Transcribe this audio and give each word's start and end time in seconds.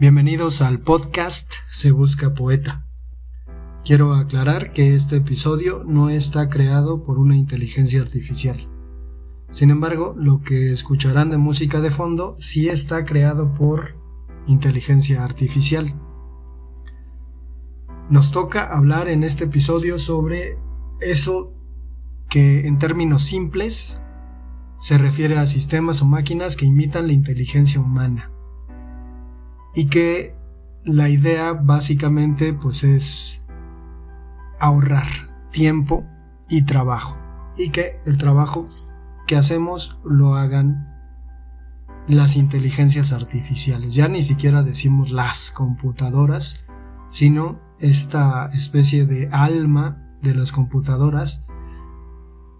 Bienvenidos 0.00 0.62
al 0.62 0.80
podcast 0.80 1.52
Se 1.70 1.90
Busca 1.90 2.32
Poeta. 2.32 2.86
Quiero 3.84 4.14
aclarar 4.14 4.72
que 4.72 4.94
este 4.94 5.16
episodio 5.16 5.84
no 5.84 6.08
está 6.08 6.48
creado 6.48 7.04
por 7.04 7.18
una 7.18 7.36
inteligencia 7.36 8.00
artificial. 8.00 8.66
Sin 9.50 9.68
embargo, 9.68 10.14
lo 10.16 10.40
que 10.40 10.72
escucharán 10.72 11.28
de 11.28 11.36
música 11.36 11.82
de 11.82 11.90
fondo 11.90 12.34
sí 12.38 12.70
está 12.70 13.04
creado 13.04 13.52
por 13.52 13.94
inteligencia 14.46 15.22
artificial. 15.22 15.94
Nos 18.08 18.32
toca 18.32 18.74
hablar 18.74 19.06
en 19.10 19.22
este 19.22 19.44
episodio 19.44 19.98
sobre 19.98 20.56
eso 21.02 21.52
que 22.30 22.66
en 22.66 22.78
términos 22.78 23.24
simples 23.24 24.02
se 24.78 24.96
refiere 24.96 25.36
a 25.36 25.46
sistemas 25.46 26.00
o 26.00 26.06
máquinas 26.06 26.56
que 26.56 26.64
imitan 26.64 27.06
la 27.06 27.12
inteligencia 27.12 27.82
humana. 27.82 28.30
Y 29.74 29.86
que 29.86 30.34
la 30.84 31.08
idea 31.08 31.52
básicamente 31.52 32.52
pues 32.52 32.84
es 32.84 33.42
ahorrar 34.58 35.06
tiempo 35.50 36.04
y 36.48 36.62
trabajo. 36.62 37.16
Y 37.56 37.70
que 37.70 38.00
el 38.06 38.18
trabajo 38.18 38.66
que 39.26 39.36
hacemos 39.36 39.98
lo 40.04 40.34
hagan 40.34 40.90
las 42.08 42.36
inteligencias 42.36 43.12
artificiales. 43.12 43.94
Ya 43.94 44.08
ni 44.08 44.22
siquiera 44.22 44.62
decimos 44.62 45.12
las 45.12 45.50
computadoras, 45.50 46.64
sino 47.10 47.60
esta 47.78 48.46
especie 48.52 49.06
de 49.06 49.28
alma 49.32 50.06
de 50.22 50.34
las 50.34 50.52
computadoras 50.52 51.44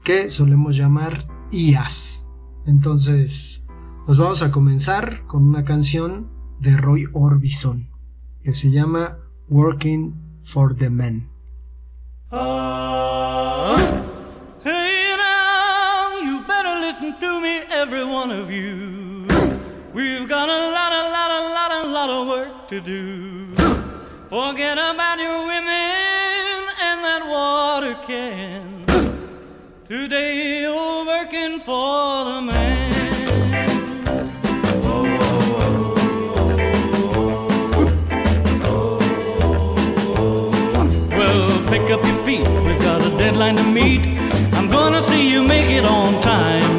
que 0.05 0.31
solemos 0.31 0.77
llamar 0.77 1.29
IAS. 1.51 2.25
Entonces, 2.67 3.67
pues 4.07 4.19
vamos 4.19 4.43
a 4.43 4.51
comenzar 4.51 5.27
con 5.27 5.45
una 5.45 5.65
canción 5.65 6.29
de 6.61 6.77
Roy 6.77 7.07
Orbison 7.13 7.89
que 8.43 8.53
se 8.55 8.71
llama 8.71 9.19
Working 9.49 10.15
for 10.43 10.77
the. 10.77 10.89
Ah, 12.31 13.77
you 16.23 16.41
better 16.47 16.81
listen 16.81 17.19
to 17.21 17.41
me, 17.41 17.63
every 17.71 18.05
one 18.05 18.31
of 18.31 18.49
you. 18.51 19.27
We've 19.93 20.29
got 20.29 20.49
a 20.49 20.71
lot, 20.71 20.93
a 20.93 21.05
lot, 21.11 21.31
a 21.31 21.43
lot, 21.53 21.71
a 21.85 21.89
lot 21.89 22.11
of 22.11 22.29
work 22.29 22.69
to 22.69 22.81
do. 22.81 23.55
Forget 24.29 24.79
about 24.79 25.19
your 25.19 25.47
women 25.47 25.60
up 41.93 42.05
your 42.05 42.25
feet, 42.25 42.47
we've 42.65 42.83
got 42.83 43.01
a 43.05 43.11
deadline 43.19 43.57
to 43.57 43.65
meet. 43.65 44.01
I'm 44.53 44.69
gonna 44.69 45.01
see 45.01 45.29
you 45.31 45.43
make 45.43 45.71
it 45.71 45.85
on 45.85 46.21
time. 46.23 46.70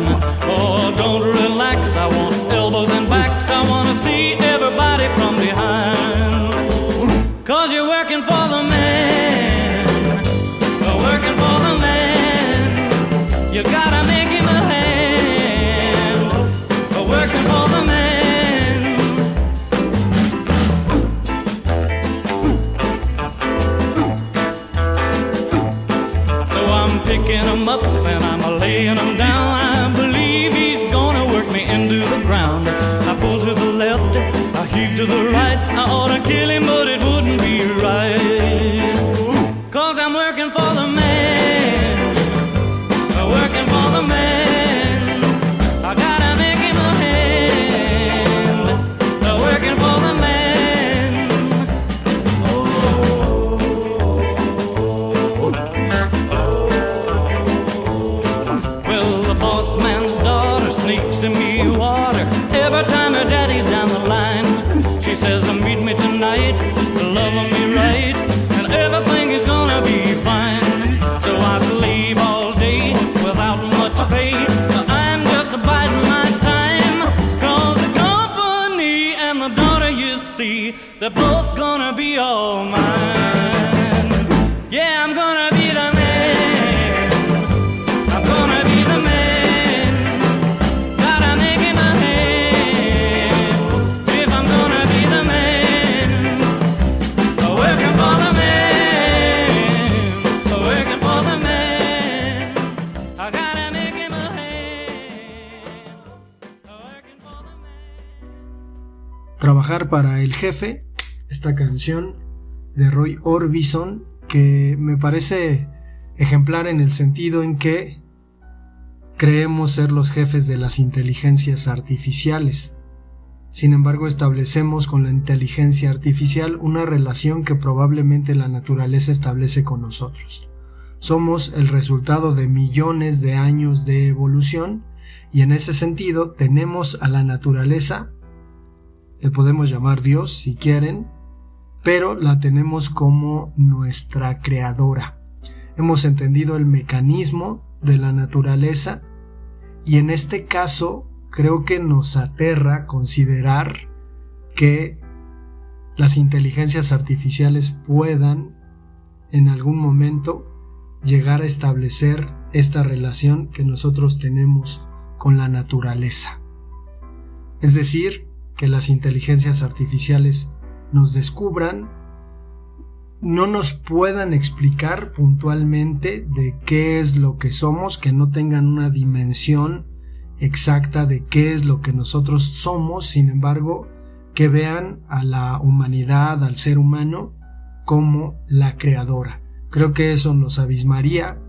Sneaks 60.81 61.21
in 61.21 61.33
me 61.33 61.69
water 61.77 62.25
every 62.65 62.83
time 62.93 63.13
her 63.13 63.23
daddy's 63.23 63.65
down 63.65 63.89
the 63.89 63.99
line. 63.99 64.45
She 64.99 65.15
says, 65.15 65.43
Meet 65.45 65.83
me 65.83 65.93
tonight, 65.93 66.57
Para 109.71 110.21
el 110.21 110.33
jefe, 110.33 110.83
esta 111.29 111.55
canción 111.55 112.17
de 112.75 112.91
Roy 112.91 113.17
Orbison 113.23 114.03
que 114.27 114.75
me 114.77 114.97
parece 114.97 115.69
ejemplar 116.17 116.67
en 116.67 116.81
el 116.81 116.91
sentido 116.91 117.41
en 117.41 117.57
que 117.57 118.01
creemos 119.15 119.71
ser 119.71 119.93
los 119.93 120.11
jefes 120.11 120.45
de 120.45 120.57
las 120.57 120.77
inteligencias 120.77 121.69
artificiales. 121.69 122.75
Sin 123.47 123.71
embargo, 123.71 124.07
establecemos 124.07 124.87
con 124.87 125.03
la 125.03 125.09
inteligencia 125.09 125.89
artificial 125.89 126.57
una 126.57 126.85
relación 126.85 127.45
que 127.45 127.55
probablemente 127.55 128.35
la 128.35 128.49
naturaleza 128.49 129.13
establece 129.13 129.63
con 129.63 129.81
nosotros. 129.81 130.49
Somos 130.99 131.53
el 131.55 131.69
resultado 131.69 132.35
de 132.35 132.49
millones 132.49 133.21
de 133.21 133.35
años 133.35 133.85
de 133.85 134.07
evolución 134.07 134.83
y 135.31 135.43
en 135.43 135.53
ese 135.53 135.73
sentido 135.73 136.31
tenemos 136.31 137.01
a 137.01 137.07
la 137.07 137.23
naturaleza, 137.23 138.11
le 139.21 139.29
podemos 139.29 139.69
llamar 139.69 140.01
Dios 140.01 140.33
si 140.33 140.55
quieren, 140.55 141.07
pero 141.83 142.15
la 142.15 142.39
tenemos 142.39 142.89
como 142.89 143.53
nuestra 143.55 144.39
creadora. 144.39 145.19
Hemos 145.77 146.05
entendido 146.05 146.57
el 146.57 146.65
mecanismo 146.65 147.63
de 147.81 147.97
la 147.97 148.11
naturaleza 148.11 149.03
y 149.85 149.97
en 149.97 150.09
este 150.09 150.45
caso 150.45 151.07
creo 151.29 151.65
que 151.65 151.79
nos 151.79 152.17
aterra 152.17 152.87
considerar 152.87 153.89
que 154.55 154.99
las 155.97 156.17
inteligencias 156.17 156.91
artificiales 156.91 157.69
puedan 157.69 158.57
en 159.31 159.49
algún 159.49 159.77
momento 159.77 160.47
llegar 161.03 161.41
a 161.41 161.45
establecer 161.45 162.33
esta 162.53 162.83
relación 162.83 163.47
que 163.49 163.63
nosotros 163.63 164.19
tenemos 164.19 164.87
con 165.17 165.37
la 165.37 165.47
naturaleza. 165.47 166.41
Es 167.61 167.73
decir, 167.73 168.30
que 168.61 168.67
las 168.67 168.89
inteligencias 168.89 169.63
artificiales 169.63 170.51
nos 170.93 171.15
descubran, 171.15 171.89
no 173.19 173.47
nos 173.47 173.73
puedan 173.73 174.35
explicar 174.35 175.13
puntualmente 175.13 176.27
de 176.35 176.55
qué 176.63 176.99
es 176.99 177.17
lo 177.17 177.39
que 177.39 177.49
somos, 177.49 177.97
que 177.97 178.13
no 178.13 178.29
tengan 178.29 178.67
una 178.67 178.91
dimensión 178.91 179.87
exacta 180.37 181.07
de 181.07 181.25
qué 181.25 181.53
es 181.53 181.65
lo 181.65 181.81
que 181.81 181.91
nosotros 181.91 182.43
somos, 182.43 183.07
sin 183.07 183.29
embargo, 183.29 183.87
que 184.35 184.47
vean 184.47 184.99
a 185.09 185.23
la 185.23 185.59
humanidad, 185.59 186.43
al 186.43 186.55
ser 186.55 186.77
humano, 186.77 187.33
como 187.83 188.35
la 188.47 188.77
creadora. 188.77 189.41
Creo 189.71 189.91
que 189.91 190.11
eso 190.11 190.35
nos 190.35 190.59
abismaría, 190.59 191.39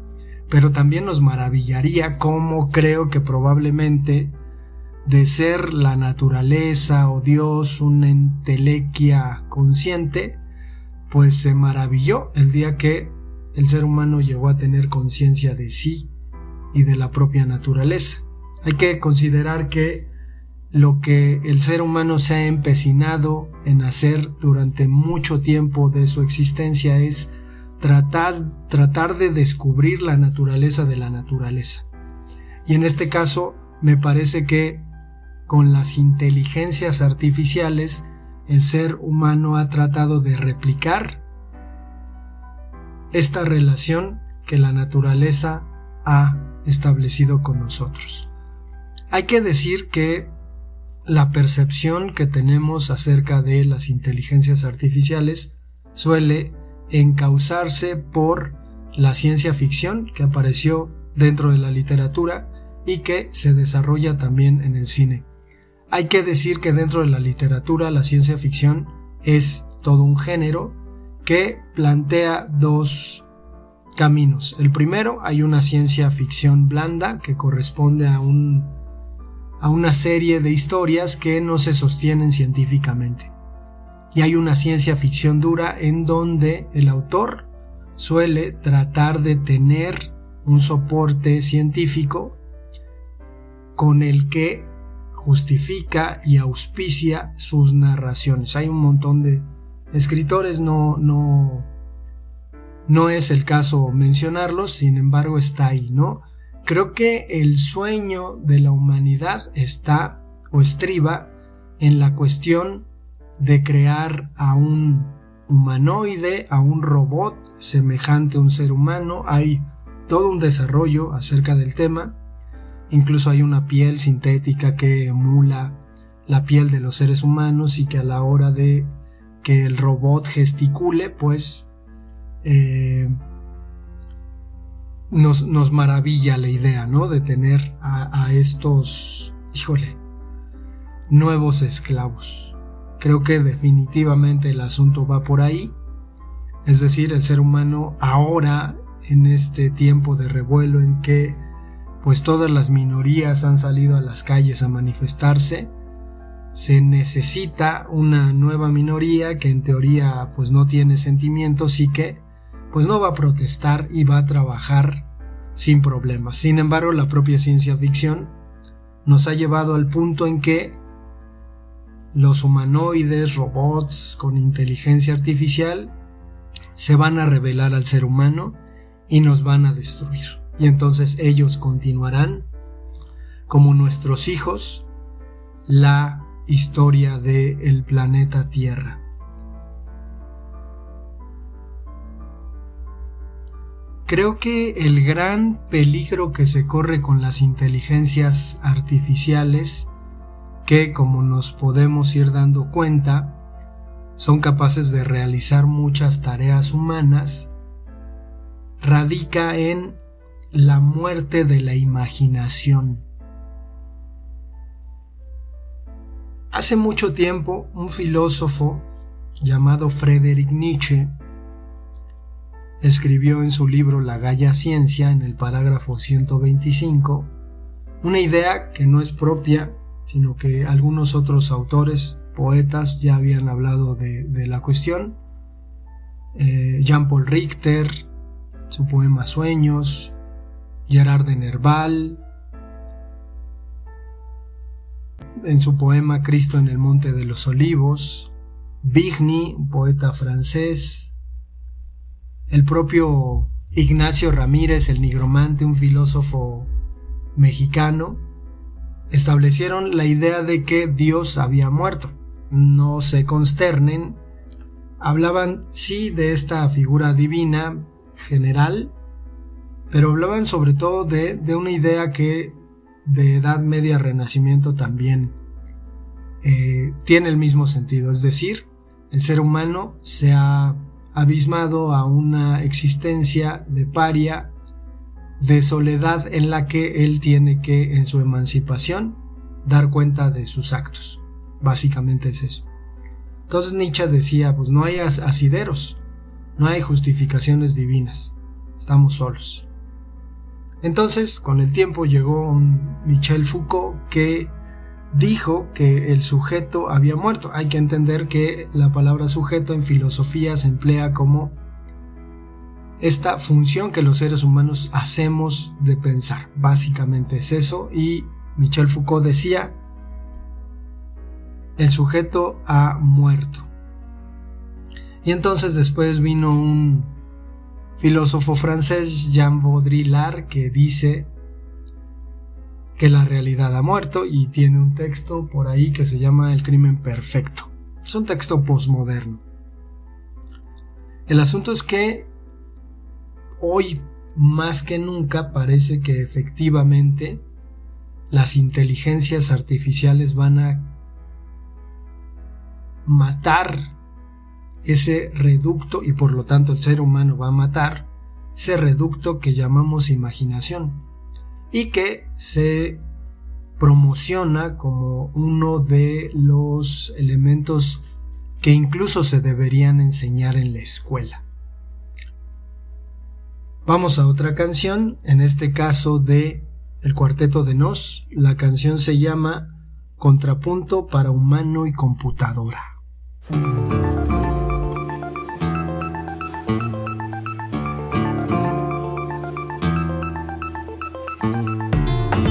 pero 0.48 0.72
también 0.72 1.04
nos 1.04 1.20
maravillaría 1.20 2.16
como 2.16 2.70
creo 2.70 3.10
que 3.10 3.20
probablemente 3.20 4.32
de 5.06 5.26
ser 5.26 5.72
la 5.72 5.96
naturaleza 5.96 7.10
o 7.10 7.20
Dios 7.20 7.80
una 7.80 8.08
entelequia 8.08 9.44
consciente, 9.48 10.38
pues 11.10 11.36
se 11.36 11.54
maravilló 11.54 12.30
el 12.34 12.52
día 12.52 12.76
que 12.76 13.10
el 13.54 13.68
ser 13.68 13.84
humano 13.84 14.20
llegó 14.20 14.48
a 14.48 14.56
tener 14.56 14.88
conciencia 14.88 15.54
de 15.54 15.70
sí 15.70 16.08
y 16.72 16.84
de 16.84 16.96
la 16.96 17.10
propia 17.10 17.44
naturaleza. 17.44 18.22
Hay 18.64 18.74
que 18.74 18.98
considerar 19.00 19.68
que 19.68 20.08
lo 20.70 21.00
que 21.00 21.40
el 21.44 21.60
ser 21.60 21.82
humano 21.82 22.18
se 22.18 22.34
ha 22.34 22.46
empecinado 22.46 23.50
en 23.66 23.82
hacer 23.82 24.30
durante 24.40 24.88
mucho 24.88 25.40
tiempo 25.40 25.90
de 25.90 26.06
su 26.06 26.22
existencia 26.22 26.96
es 26.98 27.30
tratar, 27.80 28.32
tratar 28.68 29.18
de 29.18 29.28
descubrir 29.28 30.00
la 30.00 30.16
naturaleza 30.16 30.86
de 30.86 30.96
la 30.96 31.10
naturaleza. 31.10 31.86
Y 32.66 32.74
en 32.74 32.84
este 32.84 33.10
caso 33.10 33.54
me 33.82 33.98
parece 33.98 34.46
que 34.46 34.80
con 35.52 35.70
las 35.70 35.98
inteligencias 35.98 37.02
artificiales 37.02 38.06
el 38.48 38.62
ser 38.62 38.94
humano 38.94 39.58
ha 39.58 39.68
tratado 39.68 40.20
de 40.20 40.34
replicar 40.34 41.22
esta 43.12 43.44
relación 43.44 44.22
que 44.46 44.56
la 44.56 44.72
naturaleza 44.72 45.62
ha 46.06 46.38
establecido 46.64 47.42
con 47.42 47.60
nosotros. 47.60 48.30
Hay 49.10 49.24
que 49.24 49.42
decir 49.42 49.90
que 49.90 50.26
la 51.04 51.32
percepción 51.32 52.14
que 52.14 52.26
tenemos 52.26 52.90
acerca 52.90 53.42
de 53.42 53.66
las 53.66 53.90
inteligencias 53.90 54.64
artificiales 54.64 55.54
suele 55.92 56.54
encauzarse 56.88 57.96
por 57.96 58.54
la 58.94 59.12
ciencia 59.12 59.52
ficción 59.52 60.10
que 60.14 60.22
apareció 60.22 60.88
dentro 61.14 61.52
de 61.52 61.58
la 61.58 61.70
literatura 61.70 62.48
y 62.86 63.00
que 63.00 63.28
se 63.32 63.52
desarrolla 63.52 64.16
también 64.16 64.62
en 64.62 64.76
el 64.76 64.86
cine. 64.86 65.24
Hay 65.94 66.06
que 66.06 66.22
decir 66.22 66.60
que 66.60 66.72
dentro 66.72 67.02
de 67.02 67.08
la 67.08 67.20
literatura 67.20 67.90
la 67.90 68.02
ciencia 68.02 68.38
ficción 68.38 68.88
es 69.22 69.66
todo 69.82 70.02
un 70.02 70.16
género 70.16 70.72
que 71.26 71.58
plantea 71.74 72.46
dos 72.50 73.26
caminos. 73.94 74.56
El 74.58 74.72
primero, 74.72 75.18
hay 75.22 75.42
una 75.42 75.60
ciencia 75.60 76.10
ficción 76.10 76.66
blanda 76.66 77.18
que 77.18 77.36
corresponde 77.36 78.08
a 78.08 78.20
un 78.20 78.64
a 79.60 79.68
una 79.68 79.92
serie 79.92 80.40
de 80.40 80.50
historias 80.50 81.18
que 81.18 81.42
no 81.42 81.58
se 81.58 81.74
sostienen 81.74 82.32
científicamente. 82.32 83.30
Y 84.14 84.22
hay 84.22 84.34
una 84.34 84.56
ciencia 84.56 84.96
ficción 84.96 85.40
dura 85.40 85.76
en 85.78 86.06
donde 86.06 86.68
el 86.72 86.88
autor 86.88 87.44
suele 87.96 88.52
tratar 88.52 89.20
de 89.20 89.36
tener 89.36 90.10
un 90.46 90.58
soporte 90.58 91.42
científico 91.42 92.38
con 93.76 94.02
el 94.02 94.30
que 94.30 94.71
justifica 95.24 96.20
y 96.24 96.36
auspicia 96.38 97.32
sus 97.36 97.72
narraciones. 97.72 98.56
Hay 98.56 98.68
un 98.68 98.78
montón 98.78 99.22
de 99.22 99.40
escritores, 99.92 100.60
no, 100.60 100.96
no, 100.96 101.64
no 102.88 103.08
es 103.08 103.30
el 103.30 103.44
caso 103.44 103.90
mencionarlos, 103.90 104.72
sin 104.72 104.96
embargo 104.96 105.38
está 105.38 105.68
ahí, 105.68 105.90
¿no? 105.90 106.22
Creo 106.64 106.92
que 106.92 107.26
el 107.28 107.56
sueño 107.56 108.36
de 108.36 108.58
la 108.60 108.72
humanidad 108.72 109.50
está 109.54 110.22
o 110.50 110.60
estriba 110.60 111.30
en 111.78 111.98
la 111.98 112.14
cuestión 112.14 112.84
de 113.38 113.62
crear 113.62 114.30
a 114.36 114.54
un 114.54 115.06
humanoide, 115.48 116.46
a 116.50 116.60
un 116.60 116.82
robot 116.82 117.36
semejante 117.58 118.38
a 118.38 118.40
un 118.40 118.50
ser 118.50 118.72
humano. 118.72 119.24
Hay 119.26 119.62
todo 120.08 120.28
un 120.28 120.38
desarrollo 120.38 121.12
acerca 121.12 121.54
del 121.54 121.74
tema. 121.74 122.16
Incluso 122.92 123.30
hay 123.30 123.40
una 123.40 123.66
piel 123.66 123.98
sintética 123.98 124.76
que 124.76 125.06
emula 125.06 125.72
la 126.26 126.44
piel 126.44 126.70
de 126.70 126.78
los 126.78 126.96
seres 126.96 127.22
humanos 127.22 127.78
y 127.78 127.86
que 127.86 127.98
a 127.98 128.04
la 128.04 128.22
hora 128.22 128.52
de 128.52 128.86
que 129.42 129.64
el 129.64 129.78
robot 129.78 130.26
gesticule, 130.26 131.08
pues 131.08 131.70
eh, 132.44 133.08
nos, 135.10 135.72
maravilla 135.72 136.36
la 136.36 136.48
idea, 136.48 136.86
¿no? 136.86 137.08
De 137.08 137.22
tener 137.22 137.74
a, 137.80 138.26
a 138.26 138.34
estos, 138.34 139.32
híjole, 139.54 139.96
nuevos 141.08 141.62
esclavos. 141.62 142.54
Creo 143.00 143.22
que 143.22 143.40
definitivamente 143.40 144.50
el 144.50 144.60
asunto 144.60 145.06
va 145.06 145.24
por 145.24 145.40
ahí. 145.40 145.72
Es 146.66 146.78
decir, 146.78 147.14
el 147.14 147.22
ser 147.22 147.40
humano 147.40 147.96
ahora, 148.00 148.76
en 149.08 149.24
este 149.24 149.70
tiempo 149.70 150.14
de 150.14 150.28
revuelo 150.28 150.80
en 150.80 151.00
que 151.00 151.34
pues 152.02 152.22
todas 152.22 152.50
las 152.50 152.70
minorías 152.70 153.44
han 153.44 153.58
salido 153.58 153.96
a 153.96 154.00
las 154.00 154.22
calles 154.22 154.62
a 154.62 154.68
manifestarse, 154.68 155.68
se 156.52 156.80
necesita 156.80 157.86
una 157.88 158.32
nueva 158.32 158.68
minoría 158.68 159.38
que 159.38 159.50
en 159.50 159.62
teoría 159.62 160.30
pues 160.36 160.50
no 160.50 160.66
tiene 160.66 160.96
sentimientos 160.96 161.80
y 161.80 161.88
que 161.88 162.18
pues 162.72 162.86
no 162.86 163.00
va 163.00 163.08
a 163.08 163.14
protestar 163.14 163.88
y 163.90 164.04
va 164.04 164.18
a 164.18 164.26
trabajar 164.26 165.06
sin 165.54 165.82
problemas. 165.82 166.36
Sin 166.36 166.58
embargo, 166.58 166.92
la 166.92 167.08
propia 167.08 167.38
ciencia 167.38 167.76
ficción 167.76 168.28
nos 169.06 169.28
ha 169.28 169.34
llevado 169.34 169.74
al 169.74 169.88
punto 169.88 170.26
en 170.26 170.40
que 170.40 170.74
los 172.14 172.44
humanoides, 172.44 173.36
robots 173.36 174.16
con 174.18 174.36
inteligencia 174.36 175.14
artificial, 175.14 175.90
se 176.74 176.96
van 176.96 177.18
a 177.18 177.26
revelar 177.26 177.74
al 177.74 177.84
ser 177.84 178.04
humano 178.04 178.54
y 179.08 179.20
nos 179.20 179.42
van 179.42 179.66
a 179.66 179.72
destruir. 179.72 180.41
Y 180.58 180.66
entonces 180.66 181.16
ellos 181.18 181.56
continuarán 181.56 182.44
como 183.46 183.74
nuestros 183.74 184.28
hijos 184.28 184.86
la 185.66 186.26
historia 186.46 187.18
del 187.18 187.84
planeta 187.84 188.48
Tierra. 188.50 188.98
Creo 194.06 194.38
que 194.38 194.72
el 194.72 195.04
gran 195.04 195.58
peligro 195.70 196.32
que 196.32 196.44
se 196.44 196.66
corre 196.66 197.00
con 197.00 197.22
las 197.22 197.40
inteligencias 197.40 198.60
artificiales, 198.62 199.88
que 200.66 200.92
como 200.92 201.22
nos 201.22 201.50
podemos 201.52 202.14
ir 202.14 202.30
dando 202.30 202.70
cuenta, 202.70 203.38
son 204.16 204.40
capaces 204.40 204.90
de 204.90 205.02
realizar 205.02 205.64
muchas 205.64 206.20
tareas 206.20 206.74
humanas, 206.74 207.52
radica 208.82 209.56
en 209.56 209.96
la 210.52 210.80
muerte 210.80 211.44
de 211.44 211.60
la 211.60 211.74
imaginación. 211.74 213.00
Hace 216.50 216.76
mucho 216.76 217.14
tiempo, 217.14 217.68
un 217.74 217.88
filósofo 217.88 218.82
llamado 219.42 219.88
Friedrich 219.88 220.50
Nietzsche 220.50 221.08
escribió 222.82 223.42
en 223.42 223.50
su 223.50 223.66
libro 223.66 224.02
La 224.02 224.18
Gaya 224.18 224.52
Ciencia, 224.52 225.10
en 225.10 225.22
el 225.22 225.34
parágrafo 225.34 225.98
125, 225.98 227.24
una 228.02 228.20
idea 228.20 228.72
que 228.72 228.86
no 228.86 229.00
es 229.00 229.10
propia, 229.10 229.72
sino 230.04 230.36
que 230.36 230.66
algunos 230.66 231.14
otros 231.14 231.50
autores, 231.50 232.18
poetas, 232.36 233.00
ya 233.00 233.16
habían 233.16 233.48
hablado 233.48 233.94
de, 233.94 234.46
la 234.46 234.60
cuestión. 234.60 235.16
Eh, 236.34 236.80
Jean-Paul 236.82 237.26
Richter, 237.26 237.88
su 238.68 238.86
poema 238.86 239.24
Sueños, 239.24 240.12
Gerard 240.92 241.24
de 241.24 241.36
Nerval, 241.36 242.18
en 245.42 245.58
su 245.58 245.78
poema 245.78 246.22
Cristo 246.22 246.58
en 246.58 246.68
el 246.68 246.76
Monte 246.76 247.12
de 247.12 247.24
los 247.24 247.46
Olivos, 247.46 248.30
Vigny, 248.82 249.54
un 249.56 249.70
poeta 249.70 250.12
francés, 250.12 251.14
el 252.48 252.64
propio 252.64 253.48
Ignacio 253.70 254.32
Ramírez, 254.32 254.90
el 254.90 255.00
nigromante, 255.00 255.64
un 255.64 255.76
filósofo 255.76 256.66
mexicano, 257.36 258.18
establecieron 259.10 259.96
la 259.96 260.04
idea 260.04 260.42
de 260.42 260.62
que 260.64 260.88
Dios 260.88 261.38
había 261.38 261.70
muerto. 261.70 262.10
No 262.50 263.00
se 263.00 263.24
consternen, 263.24 264.14
hablaban 265.00 265.64
sí 265.70 266.10
de 266.10 266.32
esta 266.32 266.68
figura 266.68 267.14
divina 267.14 267.82
general, 268.14 268.92
pero 269.92 270.10
hablaban 270.10 270.46
sobre 270.46 270.72
todo 270.72 271.04
de, 271.04 271.38
una 271.54 271.70
idea 271.70 272.12
que 272.12 272.54
de 273.04 273.36
Edad 273.36 273.60
Media 273.60 273.98
Renacimiento 273.98 274.74
también 274.74 275.32
eh, 276.42 276.94
tiene 277.04 277.28
el 277.28 277.36
mismo 277.36 277.66
sentido, 277.66 278.10
es 278.10 278.22
decir, 278.22 278.66
el 279.10 279.20
ser 279.20 279.38
humano 279.38 279.96
se 280.00 280.32
ha 280.32 280.74
abismado 281.12 281.94
a 281.94 282.06
una 282.06 282.64
existencia 282.64 283.66
de 283.68 283.84
paria, 283.84 284.50
de 285.42 285.60
soledad 285.60 286.26
en 286.32 286.48
la 286.48 286.66
que 286.66 287.04
él 287.04 287.20
tiene 287.20 287.60
que, 287.60 287.96
en 287.96 288.06
su 288.06 288.20
emancipación, 288.20 289.14
dar 289.66 289.90
cuenta 289.90 290.30
de 290.30 290.46
sus 290.46 290.72
actos. 290.72 291.20
Básicamente 291.60 292.30
es 292.30 292.42
eso. 292.42 292.64
Entonces 293.42 293.74
Nietzsche 293.74 294.06
decía, 294.06 294.56
pues 294.56 294.70
no 294.70 294.84
hay 294.84 295.00
asideros, 295.00 295.98
no 296.56 296.66
hay 296.66 296.80
justificaciones 296.80 297.74
divinas, 297.74 298.34
estamos 298.78 299.14
solos. 299.16 299.68
Entonces, 300.82 301.38
con 301.38 301.60
el 301.60 301.72
tiempo 301.72 302.04
llegó 302.06 302.48
un 302.48 302.98
Michel 303.06 303.46
Foucault 303.46 303.96
que 304.08 304.48
dijo 305.14 305.68
que 305.74 306.12
el 306.12 306.22
sujeto 306.22 306.90
había 306.90 307.14
muerto. 307.16 307.50
Hay 307.54 307.66
que 307.66 307.78
entender 307.78 308.28
que 308.28 308.68
la 308.72 308.90
palabra 308.90 309.28
sujeto 309.28 309.74
en 309.74 309.84
filosofía 309.84 310.56
se 310.56 310.68
emplea 310.68 311.12
como 311.12 311.52
esta 313.00 313.38
función 313.38 313.92
que 313.92 314.02
los 314.02 314.18
seres 314.18 314.42
humanos 314.42 314.90
hacemos 314.92 315.74
de 315.80 315.96
pensar. 315.96 316.48
Básicamente 316.56 317.36
es 317.36 317.52
eso 317.52 317.88
y 317.92 318.24
Michel 318.56 318.88
Foucault 318.88 319.24
decía, 319.24 319.74
el 321.78 321.90
sujeto 321.90 322.60
ha 322.66 322.98
muerto. 323.00 323.66
Y 325.24 325.30
entonces 325.30 325.74
después 325.74 326.20
vino 326.20 326.50
un 326.50 327.04
filósofo 327.98 328.54
francés 328.54 329.30
Jean 329.32 329.60
Baudrillard 329.60 330.46
que 330.46 330.70
dice 330.70 331.26
que 332.96 333.08
la 333.08 333.24
realidad 333.24 333.76
ha 333.76 333.82
muerto 333.82 334.24
y 334.26 334.46
tiene 334.48 334.78
un 334.78 334.94
texto 334.94 335.48
por 335.48 335.68
ahí 335.68 335.92
que 335.92 336.04
se 336.04 336.18
llama 336.18 336.52
El 336.52 336.62
crimen 336.62 336.96
perfecto. 336.98 337.70
Es 338.04 338.14
un 338.14 338.26
texto 338.26 338.62
posmoderno. 338.64 339.40
El 341.26 341.40
asunto 341.40 341.72
es 341.72 341.82
que 341.82 342.26
hoy 343.60 344.00
más 344.36 344.82
que 344.82 344.98
nunca 344.98 345.52
parece 345.52 346.00
que 346.00 346.22
efectivamente 346.22 347.40
las 348.30 348.56
inteligencias 348.56 349.50
artificiales 349.50 350.34
van 350.34 350.58
a 350.58 350.98
matar 353.06 353.91
ese 354.84 355.30
reducto 355.34 356.02
y 356.02 356.12
por 356.12 356.32
lo 356.32 356.44
tanto 356.44 356.72
el 356.72 356.78
ser 356.78 357.00
humano 357.00 357.36
va 357.36 357.48
a 357.48 357.52
matar 357.52 358.08
ese 358.56 358.76
reducto 358.76 359.38
que 359.38 359.54
llamamos 359.54 360.10
imaginación 360.10 361.02
y 361.70 361.90
que 361.90 362.28
se 362.36 363.00
promociona 363.78 364.76
como 364.76 365.32
uno 365.34 365.80
de 365.80 366.30
los 366.34 367.12
elementos 367.16 368.02
que 368.60 368.70
incluso 368.70 369.24
se 369.24 369.40
deberían 369.40 370.00
enseñar 370.00 370.56
en 370.56 370.72
la 370.72 370.78
escuela. 370.78 371.42
Vamos 373.84 374.20
a 374.20 374.28
otra 374.28 374.54
canción, 374.54 375.18
en 375.24 375.40
este 375.40 375.72
caso 375.72 376.20
de 376.20 376.64
El 377.00 377.14
Cuarteto 377.14 377.64
de 377.64 377.74
Nos. 377.74 378.28
La 378.30 378.56
canción 378.56 379.00
se 379.00 379.18
llama 379.18 379.74
Contrapunto 380.16 381.08
para 381.08 381.32
humano 381.32 381.88
y 381.88 381.92
computadora. 381.92 383.02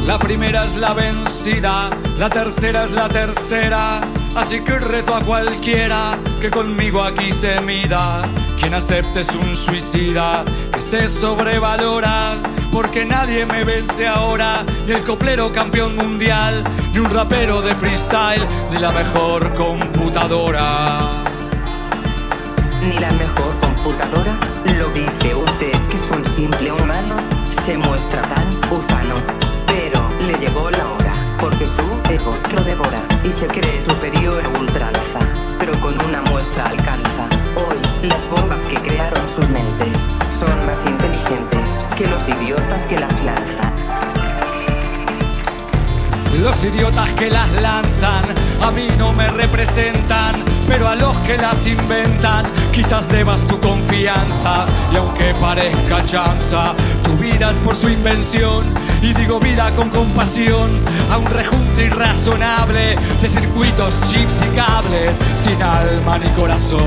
La 0.05 0.19
primera 0.19 0.65
es 0.65 0.75
la 0.75 0.93
vencida, 0.93 1.89
la 2.17 2.29
tercera 2.29 2.83
es 2.83 2.91
la 2.91 3.07
tercera. 3.07 4.01
Así 4.35 4.61
que 4.61 4.77
reto 4.77 5.15
a 5.15 5.21
cualquiera 5.21 6.17
que 6.41 6.49
conmigo 6.49 7.01
aquí 7.01 7.31
se 7.31 7.61
mida. 7.61 8.21
Quien 8.59 8.73
acepte 8.73 9.21
es 9.21 9.33
un 9.35 9.55
suicida 9.55 10.43
que 10.73 10.81
se 10.81 11.07
sobrevalora. 11.07 12.35
Porque 12.71 13.05
nadie 13.05 13.45
me 13.45 13.63
vence 13.63 14.07
ahora, 14.07 14.65
ni 14.85 14.91
el 14.93 15.03
coplero 15.03 15.51
campeón 15.51 15.95
mundial, 15.95 16.63
ni 16.93 16.99
un 16.99 17.09
rapero 17.09 17.61
de 17.61 17.73
freestyle, 17.75 18.45
ni 18.69 18.79
la 18.79 18.91
mejor 18.91 19.53
computadora. 19.53 20.99
Ni 22.81 22.99
la 22.99 23.11
mejor 23.11 23.51
computadora, 23.59 23.70
lo 24.77 24.88
dice 24.89 25.36
usted 25.36 25.71
que 25.89 25.98
es 25.98 26.12
un 26.12 26.25
simple 26.25 26.71
humano, 26.71 27.15
se 27.65 27.77
muestra 27.77 28.21
tan 28.24 28.57
ufano 28.71 29.41
le 30.25 30.33
llegó 30.33 30.69
la 30.69 30.86
hora, 30.91 31.38
porque 31.39 31.67
su 31.67 31.81
ego 32.12 32.38
lo 32.53 32.63
devora 32.63 33.01
y 33.24 33.31
se 33.31 33.48
cree 33.48 33.81
superior 33.81 34.43
a 34.43 34.60
ultranza, 34.60 35.19
pero 35.57 35.71
con 35.79 36.00
una 36.05 36.21
muestra 36.21 36.65
alcanza. 36.65 37.27
Hoy, 37.55 37.77
las 38.07 38.29
bombas 38.29 38.62
que 38.65 38.75
crearon 38.75 39.27
sus 39.27 39.50
mentes 39.50 39.98
son 40.29 40.65
más 40.65 40.86
inteligentes 40.86 41.79
que 41.95 42.07
los 42.07 42.27
idiotas 42.27 42.86
que 42.88 43.00
las 43.00 43.24
lanzan. 43.24 43.74
Los 46.39 46.63
idiotas 46.63 47.10
que 47.13 47.29
las 47.29 47.51
lanzan 47.62 48.24
a 48.62 48.71
mí 48.71 48.88
no 48.98 49.12
me 49.13 49.27
representan, 49.27 50.43
pero 50.67 50.88
a 50.88 50.95
los 50.95 51.15
que 51.19 51.38
las 51.38 51.65
inventan 51.67 52.45
quizás 52.81 53.07
debas 53.09 53.41
tu 53.47 53.59
confianza. 53.59 54.65
Y 54.91 54.95
aunque 54.95 55.33
parezca 55.39 56.03
chanza, 56.05 56.73
tu 57.03 57.11
vida 57.17 57.51
es 57.51 57.57
por 57.57 57.75
su 57.75 57.89
invención. 57.89 58.73
Y 59.01 59.13
digo 59.13 59.39
vida 59.39 59.71
con 59.75 59.89
compasión 59.89 60.71
a 61.11 61.17
un 61.17 61.25
rejunte 61.25 61.85
irrazonable 61.85 62.95
de 63.21 63.27
circuitos, 63.27 63.93
chips 64.09 64.43
y 64.43 64.55
cables 64.55 65.17
sin 65.35 65.61
alma 65.61 66.17
ni 66.17 66.27
corazón. 66.29 66.81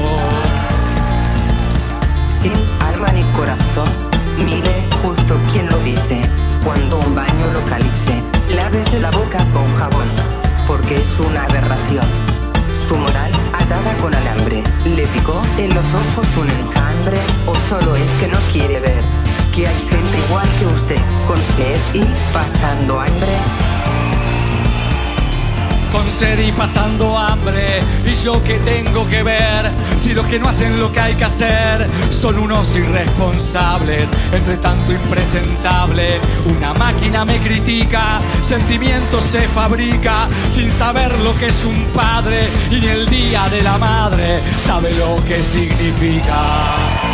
Sin 2.40 2.52
alma 2.80 3.08
ni 3.12 3.22
corazón, 3.36 3.88
mire 4.38 4.74
justo 5.02 5.36
quien 5.52 5.68
lo 5.68 5.78
dice 5.80 6.20
cuando 6.64 6.98
un 6.98 7.14
baño 7.14 7.52
localice 7.52 8.22
Lávese 8.50 9.00
la 9.00 9.10
boca 9.10 9.38
con 9.52 9.66
jabón, 9.76 10.06
porque 10.66 10.96
es 10.96 11.18
una 11.18 11.44
aberración. 11.44 12.33
Su 12.88 12.96
moral 12.96 13.32
atada 13.52 13.96
con 13.96 14.14
alambre, 14.14 14.62
le 14.84 15.06
picó 15.06 15.40
en 15.56 15.74
los 15.74 15.84
ojos 15.86 16.26
un 16.36 16.50
enjambre, 16.50 17.18
o 17.46 17.54
solo 17.68 17.96
es 17.96 18.10
que 18.20 18.28
no 18.28 18.38
quiere 18.52 18.78
ver 18.80 19.02
que 19.54 19.66
hay 19.66 19.80
gente 19.88 20.18
igual 20.28 20.46
que 20.58 20.66
usted, 20.66 21.00
con 21.26 21.38
sed 21.38 21.78
y 21.94 22.04
pasando 22.32 23.00
hambre 23.00 23.73
con 25.94 26.10
sed 26.10 26.40
y 26.40 26.50
pasando 26.50 27.16
hambre. 27.16 27.78
Y 28.04 28.14
yo 28.16 28.42
que 28.42 28.54
tengo 28.58 29.06
que 29.06 29.22
ver 29.22 29.70
si 29.96 30.12
los 30.12 30.26
que 30.26 30.40
no 30.40 30.48
hacen 30.48 30.80
lo 30.80 30.90
que 30.90 30.98
hay 30.98 31.14
que 31.14 31.24
hacer 31.24 31.88
son 32.10 32.38
unos 32.38 32.76
irresponsables. 32.76 34.08
Entre 34.32 34.56
tanto 34.56 34.92
impresentable, 34.92 36.20
una 36.46 36.74
máquina 36.74 37.24
me 37.24 37.38
critica, 37.38 38.20
sentimientos 38.42 39.22
se 39.22 39.46
fabrica 39.48 40.28
sin 40.50 40.68
saber 40.68 41.16
lo 41.20 41.32
que 41.36 41.46
es 41.46 41.64
un 41.64 41.84
padre 41.94 42.48
y 42.72 42.80
ni 42.80 42.86
el 42.86 43.08
día 43.08 43.48
de 43.48 43.62
la 43.62 43.78
madre 43.78 44.40
sabe 44.66 44.92
lo 44.94 45.14
que 45.24 45.40
significa 45.44 47.13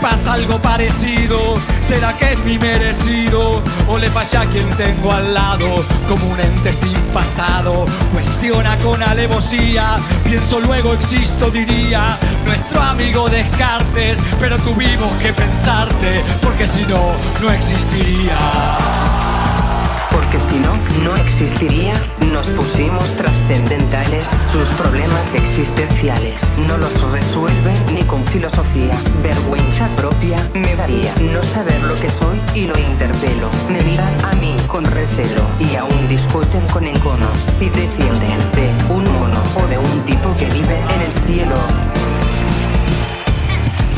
Pasa 0.00 0.32
algo 0.32 0.58
parecido, 0.58 1.56
será 1.80 2.16
que 2.16 2.32
es 2.32 2.44
mi 2.44 2.58
merecido 2.58 3.62
o 3.86 3.98
le 3.98 4.08
falla 4.10 4.42
a 4.42 4.46
quien 4.46 4.68
tengo 4.70 5.12
al 5.12 5.34
lado, 5.34 5.84
como 6.08 6.26
un 6.26 6.40
ente 6.40 6.72
sin 6.72 6.96
pasado. 7.12 7.84
Cuestiona 8.12 8.76
con 8.78 9.02
alevosía, 9.02 9.96
pienso 10.24 10.58
luego 10.60 10.94
existo, 10.94 11.50
diría. 11.50 12.16
Nuestro 12.46 12.80
amigo 12.80 13.28
Descartes, 13.28 14.18
pero 14.38 14.56
tuvimos 14.58 15.12
que 15.18 15.34
pensarte, 15.34 16.22
porque 16.40 16.66
si 16.66 16.82
no, 16.86 17.12
no 17.42 17.50
existiría 17.52 18.38
porque 20.12 20.38
si 20.40 20.58
no, 20.60 20.76
no 21.04 21.14
existiría. 21.16 21.94
Nos 22.32 22.46
pusimos 22.48 23.16
trascendentales, 23.16 24.28
sus 24.52 24.68
problemas 24.70 25.34
existenciales 25.34 26.40
no 26.68 26.78
los 26.78 27.10
resuelven 27.10 27.76
ni 27.94 28.02
con 28.02 28.24
filosofía. 28.26 28.96
Vergüenza 29.22 29.88
propia 29.96 30.38
me 30.54 30.74
daría 30.76 31.14
no 31.32 31.42
saber 31.42 31.82
lo 31.84 31.94
que 31.94 32.08
soy 32.08 32.38
y 32.54 32.66
lo 32.66 32.78
interpelo. 32.78 33.48
Me 33.68 33.82
miran 33.82 34.24
a 34.24 34.32
mí 34.34 34.56
con 34.66 34.84
recelo 34.84 35.42
y 35.58 35.76
aún 35.76 36.08
discuten 36.08 36.66
con 36.68 36.84
encono 36.84 37.28
si 37.58 37.68
defienden 37.70 38.38
de 39.68 39.78
un 39.78 39.90
cielo. 41.22 42.09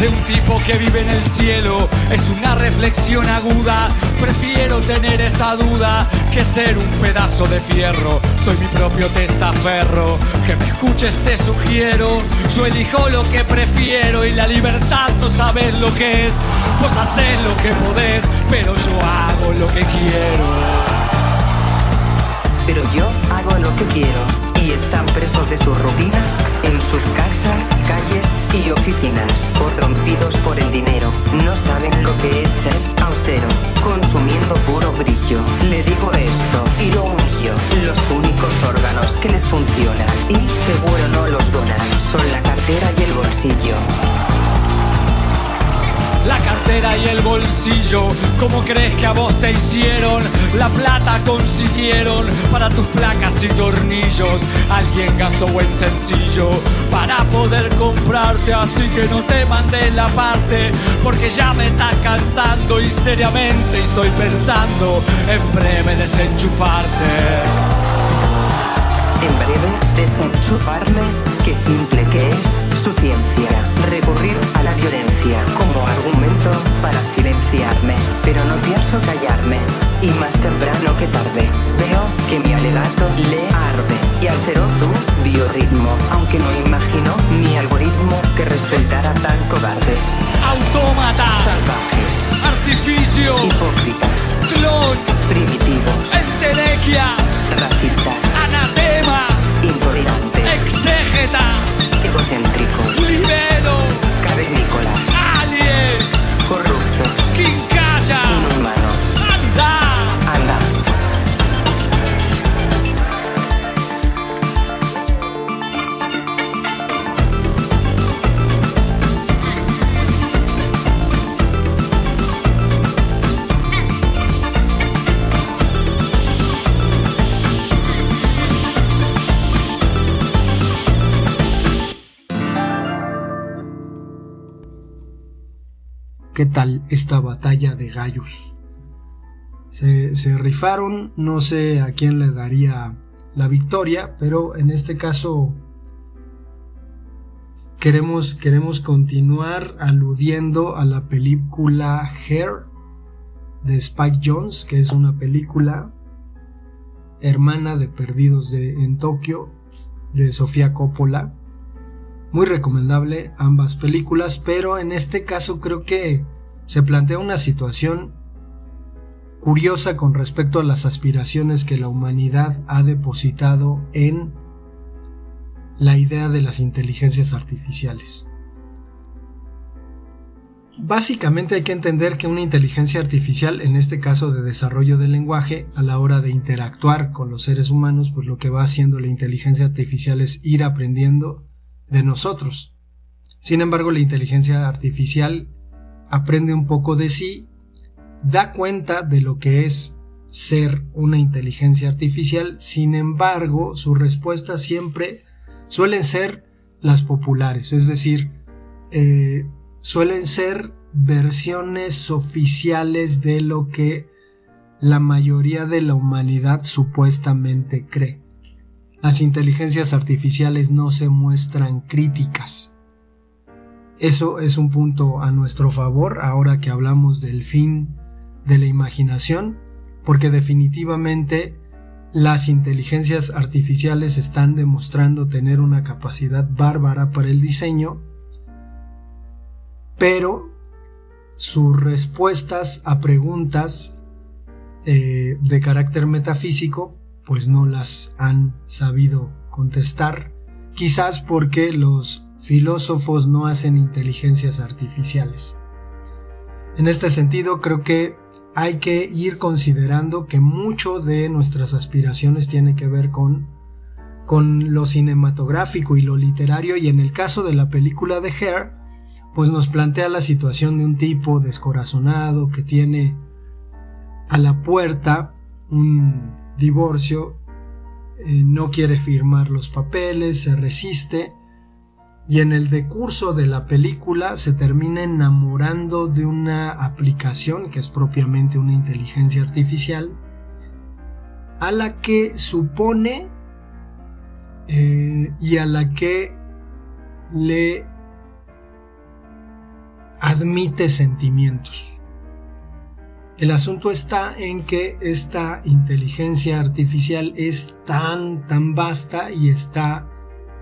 De 0.02 0.09
un 0.09 0.21
tipo 0.25 0.59
que 0.66 0.76
vive 0.78 1.02
en 1.02 1.11
el 1.11 1.23
cielo. 1.23 1.88
Es 2.11 2.28
una 2.28 2.56
reflexión 2.56 3.25
aguda. 3.28 3.88
Prefiero 4.21 4.80
tener 4.80 5.21
esa 5.21 5.54
duda 5.54 6.09
que 6.32 6.42
ser 6.42 6.76
un 6.76 6.88
pedazo 7.00 7.47
de 7.47 7.61
fierro. 7.61 8.21
Soy 8.44 8.56
mi 8.56 8.66
propio 8.66 9.06
testaferro. 9.11 10.18
Que 10.44 10.56
me 10.56 10.64
escuches 10.64 11.14
te 11.25 11.38
sugiero. 11.38 12.21
Yo 12.56 12.66
elijo 12.66 13.09
lo 13.11 13.23
que 13.30 13.44
prefiero 13.44 14.25
y 14.26 14.32
la 14.32 14.49
libertad 14.49 15.11
no 15.21 15.30
sabes 15.30 15.73
lo 15.78 15.94
que 15.94 16.26
es. 16.26 16.35
Vos 16.80 16.92
haces 16.97 17.40
lo 17.42 17.56
que 17.62 17.71
podés, 17.85 18.25
pero 18.50 18.75
yo 18.75 19.00
hago 19.00 19.52
lo 19.52 19.68
que 19.68 19.85
quiero. 19.85 20.47
Pero 22.66 22.82
yo 22.92 23.09
hago 23.32 23.56
lo 23.59 23.73
que 23.76 23.85
quiero 23.85 24.21
y 24.61 24.73
están 24.73 25.06
presos 25.06 25.49
de 25.49 25.59
su 25.59 25.73
rutina 25.73 26.25
en 26.64 26.80
sus 26.90 27.02
casas, 27.11 27.68
calles 27.87 28.41
y 28.54 28.71
oficinas, 28.71 29.52
corrompidos 29.59 30.37
por 30.38 30.59
el 30.59 30.71
dinero. 30.71 31.11
No 31.44 31.54
saben 31.56 31.90
lo 32.02 32.14
que 32.18 32.42
es 32.42 32.49
ser 32.49 32.76
austero, 33.02 33.49
consumiendo 33.82 34.54
puro 34.66 34.92
brillo. 34.92 35.40
Le 35.71 35.82
digo 35.82 36.11
esto 36.12 36.64
y 36.80 36.92
lo 36.92 37.04
humillo. 37.04 37.54
Los 37.85 37.99
únicos 38.11 38.52
órganos 38.68 39.12
que 39.21 39.30
les 39.30 39.42
funcionan 39.42 40.06
y 40.28 40.35
seguro 40.35 41.09
no 41.12 41.26
los 41.28 41.50
donan 41.50 41.78
son 42.11 42.30
la 42.30 42.42
cartera 42.42 42.92
y 42.99 43.02
el 43.02 43.12
bolsillo. 43.14 44.21
La 46.26 46.38
cartera 46.38 46.96
y 46.96 47.06
el 47.06 47.20
bolsillo. 47.20 48.08
¿Cómo 48.38 48.62
crees 48.62 48.94
que 48.94 49.06
a 49.06 49.12
vos 49.12 49.38
te 49.40 49.52
hicieron? 49.52 50.22
La 50.54 50.68
plata 50.68 51.20
consiguieron 51.26 52.26
para 52.50 52.68
tus 52.70 52.86
placas 52.88 53.42
y 53.42 53.48
tornillos. 53.48 54.42
Alguien 54.70 55.16
gastó 55.18 55.46
buen 55.46 55.72
sencillo 55.72 56.50
para 56.90 57.24
poder 57.24 57.68
comprarte, 57.76 58.52
así 58.52 58.88
que 58.88 59.04
no 59.08 59.22
te 59.24 59.44
mandé 59.46 59.90
la 59.90 60.08
parte, 60.08 60.70
porque 61.02 61.30
ya 61.30 61.52
me 61.54 61.68
está 61.68 61.90
cansando 62.02 62.80
y 62.80 62.88
seriamente 62.88 63.80
estoy 63.80 64.08
pensando 64.10 65.02
en 65.28 65.54
breve 65.54 65.96
desenchufarte. 65.96 67.12
En 69.22 69.81
desenchufarme, 69.96 71.02
qué 71.44 71.54
simple 71.54 72.04
que 72.11 72.30
es 72.30 72.82
su 72.82 72.92
ciencia. 72.92 73.50
Recurrir 73.90 74.37
a 74.54 74.62
la 74.62 74.75
violencia 74.75 75.44
como 75.56 75.87
argumento 75.87 76.50
para 76.80 77.00
silenciarme. 77.14 77.96
Pero 78.25 78.44
no 78.44 78.56
pienso 78.62 79.00
callarme, 79.00 79.58
y 80.02 80.11
más 80.18 80.32
temprano 80.40 80.96
que 80.99 81.06
tarde. 81.06 81.49
Veo 81.78 82.02
que 82.28 82.38
mi 82.40 82.54
alegato 82.54 83.08
le 83.30 83.42
arde 83.49 83.96
y 84.20 84.26
alteró 84.26 84.66
su 84.78 84.88
biorritmo. 85.22 85.96
Aunque 86.11 86.38
no 86.38 86.50
imagino 86.66 87.16
mi 87.30 87.56
algoritmo 87.56 88.20
que 88.37 88.44
resultara 88.44 89.14
tan 89.14 89.38
cobardes. 89.49 90.04
Autómata, 90.44 91.26
Salvajes, 91.44 92.14
artificio, 92.44 93.37
hipócritas, 93.44 94.20
clon, 94.54 94.96
primitivos, 95.28 96.02
entelequia, 96.12 97.04
racistas, 97.58 98.20
anatema, 98.44 99.31
intolerantes, 99.64 100.45
exégeta, 100.66 101.64
egocéntricos, 102.04 102.97
libero, 103.09 103.76
cavernícolas, 104.23 105.00
alien, 105.40 105.99
corruptos, 106.49 107.12
quincalla, 107.35 107.71
¿Qué 136.35 136.47
tal 136.47 136.83
esta 136.88 137.21
batalla 137.21 137.75
de 137.75 137.90
gallos? 137.90 138.55
Se, 139.68 140.16
se 140.16 140.38
rifaron, 140.38 141.12
no 141.16 141.42
sé 141.42 141.83
a 141.83 141.92
quién 141.92 142.18
le 142.18 142.31
daría 142.31 142.97
la 143.35 143.49
victoria, 143.49 144.16
pero 144.18 144.57
en 144.57 144.71
este 144.71 144.97
caso 144.97 145.55
queremos, 147.79 148.35
queremos 148.35 148.81
continuar 148.81 149.77
aludiendo 149.79 150.77
a 150.77 150.87
la 150.87 151.07
película 151.09 152.09
Hair 152.27 152.64
de 153.62 153.77
Spike 153.77 154.21
Jones, 154.25 154.64
que 154.64 154.81
es 154.81 154.90
una 154.92 155.18
película 155.18 155.92
hermana 157.21 157.77
de 157.77 157.88
Perdidos 157.88 158.55
en 158.55 158.97
Tokio 158.97 159.51
de 160.14 160.33
Sofía 160.33 160.73
Coppola. 160.73 161.35
Muy 162.33 162.47
recomendable 162.47 163.33
ambas 163.37 163.77
películas, 163.77 164.38
pero 164.38 164.79
en 164.79 164.90
este 164.90 165.25
caso 165.25 165.61
creo 165.61 165.85
que 165.85 166.25
se 166.64 166.83
plantea 166.83 167.18
una 167.18 167.37
situación 167.37 168.14
curiosa 169.40 169.97
con 169.97 170.14
respecto 170.14 170.59
a 170.59 170.64
las 170.64 170.87
aspiraciones 170.87 171.64
que 171.64 171.77
la 171.77 171.88
humanidad 171.88 172.62
ha 172.68 172.83
depositado 172.83 173.87
en 173.92 174.33
la 175.79 175.99
idea 175.99 176.31
de 176.31 176.40
las 176.40 176.61
inteligencias 176.61 177.35
artificiales. 177.35 178.27
Básicamente 180.79 181.57
hay 181.57 181.62
que 181.62 181.73
entender 181.73 182.16
que 182.16 182.27
una 182.27 182.40
inteligencia 182.40 183.01
artificial, 183.01 183.61
en 183.61 183.77
este 183.77 184.01
caso 184.01 184.33
de 184.33 184.42
desarrollo 184.42 184.97
del 184.97 185.12
lenguaje, 185.12 185.66
a 185.75 185.83
la 185.83 185.99
hora 185.99 186.21
de 186.21 186.31
interactuar 186.31 187.12
con 187.12 187.29
los 187.29 187.42
seres 187.42 187.68
humanos, 187.68 188.11
pues 188.11 188.27
lo 188.27 188.38
que 188.38 188.49
va 188.49 188.62
haciendo 188.62 188.99
la 189.01 189.09
inteligencia 189.09 189.66
artificial 189.66 190.23
es 190.23 190.40
ir 190.42 190.64
aprendiendo 190.64 191.47
de 191.92 192.02
nosotros. 192.02 192.74
Sin 193.40 193.61
embargo, 193.61 193.90
la 193.90 194.00
inteligencia 194.00 194.66
artificial 194.66 195.48
aprende 196.11 196.55
un 196.55 196.66
poco 196.66 196.96
de 196.96 197.11
sí, 197.11 197.46
da 198.22 198.52
cuenta 198.52 199.02
de 199.02 199.20
lo 199.20 199.38
que 199.38 199.66
es 199.66 199.96
ser 200.31 200.85
una 200.94 201.18
inteligencia 201.18 201.88
artificial, 201.88 202.57
sin 202.59 202.94
embargo, 202.94 203.76
sus 203.76 203.98
respuestas 203.98 204.62
siempre 204.62 205.24
suelen 205.66 206.05
ser 206.05 206.44
las 206.81 207.02
populares, 207.02 207.72
es 207.72 207.87
decir, 207.87 208.31
eh, 208.90 209.46
suelen 209.83 210.26
ser 210.26 210.72
versiones 210.94 212.11
oficiales 212.11 213.20
de 213.20 213.40
lo 213.40 213.68
que 213.68 214.09
la 214.81 215.00
mayoría 215.00 215.66
de 215.66 215.83
la 215.83 215.94
humanidad 215.94 216.64
supuestamente 216.64 217.87
cree. 217.87 218.21
Las 219.02 219.20
inteligencias 219.20 219.92
artificiales 219.92 220.70
no 220.70 220.92
se 220.92 221.08
muestran 221.08 221.80
críticas. 221.80 222.72
Eso 223.98 224.38
es 224.38 224.58
un 224.58 224.70
punto 224.70 225.20
a 225.20 225.32
nuestro 225.32 225.72
favor 225.72 226.20
ahora 226.22 226.60
que 226.60 226.70
hablamos 226.70 227.20
del 227.20 227.44
fin 227.44 227.96
de 228.46 228.58
la 228.58 228.66
imaginación, 228.66 229.58
porque 230.04 230.30
definitivamente 230.30 231.56
las 232.12 232.48
inteligencias 232.48 233.30
artificiales 233.30 234.18
están 234.18 234.54
demostrando 234.54 235.26
tener 235.26 235.60
una 235.60 235.82
capacidad 235.82 236.48
bárbara 236.48 237.10
para 237.10 237.28
el 237.28 237.40
diseño, 237.40 238.00
pero 239.98 240.48
sus 241.34 241.80
respuestas 241.80 242.82
a 242.84 243.00
preguntas 243.00 243.96
eh, 244.84 245.38
de 245.40 245.60
carácter 245.60 246.06
metafísico 246.06 247.01
pues 247.33 247.49
no 247.49 247.64
las 247.64 248.14
han 248.18 248.53
sabido 248.66 249.31
contestar, 249.49 250.35
quizás 250.75 251.18
porque 251.18 251.73
los 251.73 252.27
filósofos 252.42 253.27
no 253.27 253.47
hacen 253.47 253.79
inteligencias 253.79 254.61
artificiales. 254.61 255.57
En 256.77 256.88
este 256.88 257.09
sentido, 257.09 257.62
creo 257.62 257.81
que 257.81 258.16
hay 258.55 258.81
que 258.81 259.07
ir 259.07 259.38
considerando 259.38 260.27
que 260.27 260.40
mucho 260.40 261.01
de 261.01 261.31
nuestras 261.31 261.73
aspiraciones 261.73 262.49
tiene 262.49 262.77
que 262.77 262.87
ver 262.87 263.11
con, 263.11 263.49
con 264.27 264.75
lo 264.75 264.85
cinematográfico 264.85 265.97
y 265.97 266.03
lo 266.03 266.18
literario, 266.18 266.77
y 266.77 266.88
en 266.88 267.01
el 267.01 267.12
caso 267.12 267.42
de 267.42 267.55
la 267.55 267.71
película 267.71 268.21
de 268.21 268.29
Hair, 268.29 268.73
pues 269.35 269.49
nos 269.49 269.68
plantea 269.68 270.11
la 270.11 270.21
situación 270.21 270.77
de 270.77 270.85
un 270.85 270.99
tipo 270.99 271.40
descorazonado 271.40 272.51
que 272.51 272.62
tiene 272.62 273.16
a 274.29 274.37
la 274.37 274.62
puerta 274.62 275.33
un 275.71 276.41
divorcio, 276.58 277.36
eh, 278.18 278.42
no 278.44 278.70
quiere 278.70 279.00
firmar 279.00 279.50
los 279.50 279.68
papeles, 279.68 280.42
se 280.42 280.54
resiste 280.54 281.32
y 282.28 282.40
en 282.40 282.52
el 282.52 282.70
decurso 282.70 283.34
de 283.34 283.46
la 283.46 283.66
película 283.66 284.36
se 284.36 284.52
termina 284.52 285.02
enamorando 285.02 286.06
de 286.06 286.24
una 286.24 286.70
aplicación 286.70 287.70
que 287.70 287.80
es 287.80 287.88
propiamente 287.88 288.58
una 288.58 288.72
inteligencia 288.72 289.42
artificial 289.42 290.10
a 291.58 291.72
la 291.72 292.00
que 292.00 292.38
supone 292.38 293.28
eh, 294.68 295.32
y 295.40 295.56
a 295.56 295.66
la 295.66 295.90
que 295.90 296.34
le 297.34 297.86
admite 300.20 300.88
sentimientos. 300.88 302.01
El 303.42 303.50
asunto 303.50 303.90
está 303.90 304.38
en 304.38 304.62
que 304.62 304.96
esta 305.00 305.62
inteligencia 305.64 306.61
artificial 306.61 307.35
es 307.37 307.74
tan, 307.85 308.46
tan 308.46 308.76
vasta 308.76 309.33
y 309.33 309.48
está 309.48 310.09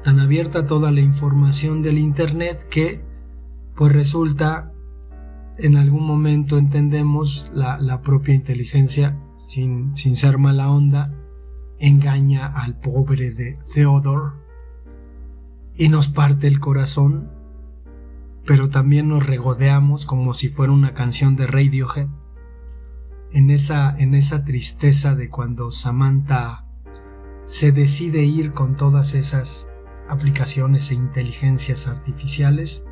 tan 0.03 0.19
abierta 0.19 0.67
toda 0.67 0.91
la 0.91 1.03
información 1.03 1.83
del 1.83 1.99
Internet 1.99 2.67
que 2.71 3.05
pues 3.77 3.93
resulta 3.93 4.73
en 5.59 5.77
algún 5.77 6.07
momento 6.07 6.57
entendemos 6.57 7.51
la, 7.53 8.01
propia 8.01 8.35
inteligencia 8.35 9.21
sin, 9.47 9.95
sin 9.95 10.17
ser 10.17 10.39
mala 10.39 10.71
onda 10.71 11.13
engaña 11.79 12.47
al 12.47 12.81
pobre 12.81 13.31
de 13.31 13.59
Theodore 13.75 14.37
y 15.75 15.91
nos 15.91 16.09
parte 16.09 16.47
el 16.47 16.61
corazón, 16.61 17.31
pero 18.47 18.71
también 18.71 19.11
nos 19.11 19.27
regodeamos 19.27 20.07
como 20.07 20.33
si 20.33 20.49
fuera 20.49 20.73
una 20.73 20.95
canción 20.95 21.37
de 21.37 21.47
Radiohead 21.47 22.09
en 23.33 23.51
esa, 23.51 23.97
en 23.97 24.15
esa 24.15 24.45
tristeza 24.45 25.15
de 25.15 25.29
cuando 25.29 25.71
Samantha 25.71 26.65
se 27.45 27.73
decide 27.73 28.25
ir 28.25 28.53
con 28.53 28.77
todas 28.77 29.15
esas 29.15 29.69
aplicaciones 30.09 30.91
e 30.91 30.95
inteligencias 30.95 31.87
artificiales 31.87 32.87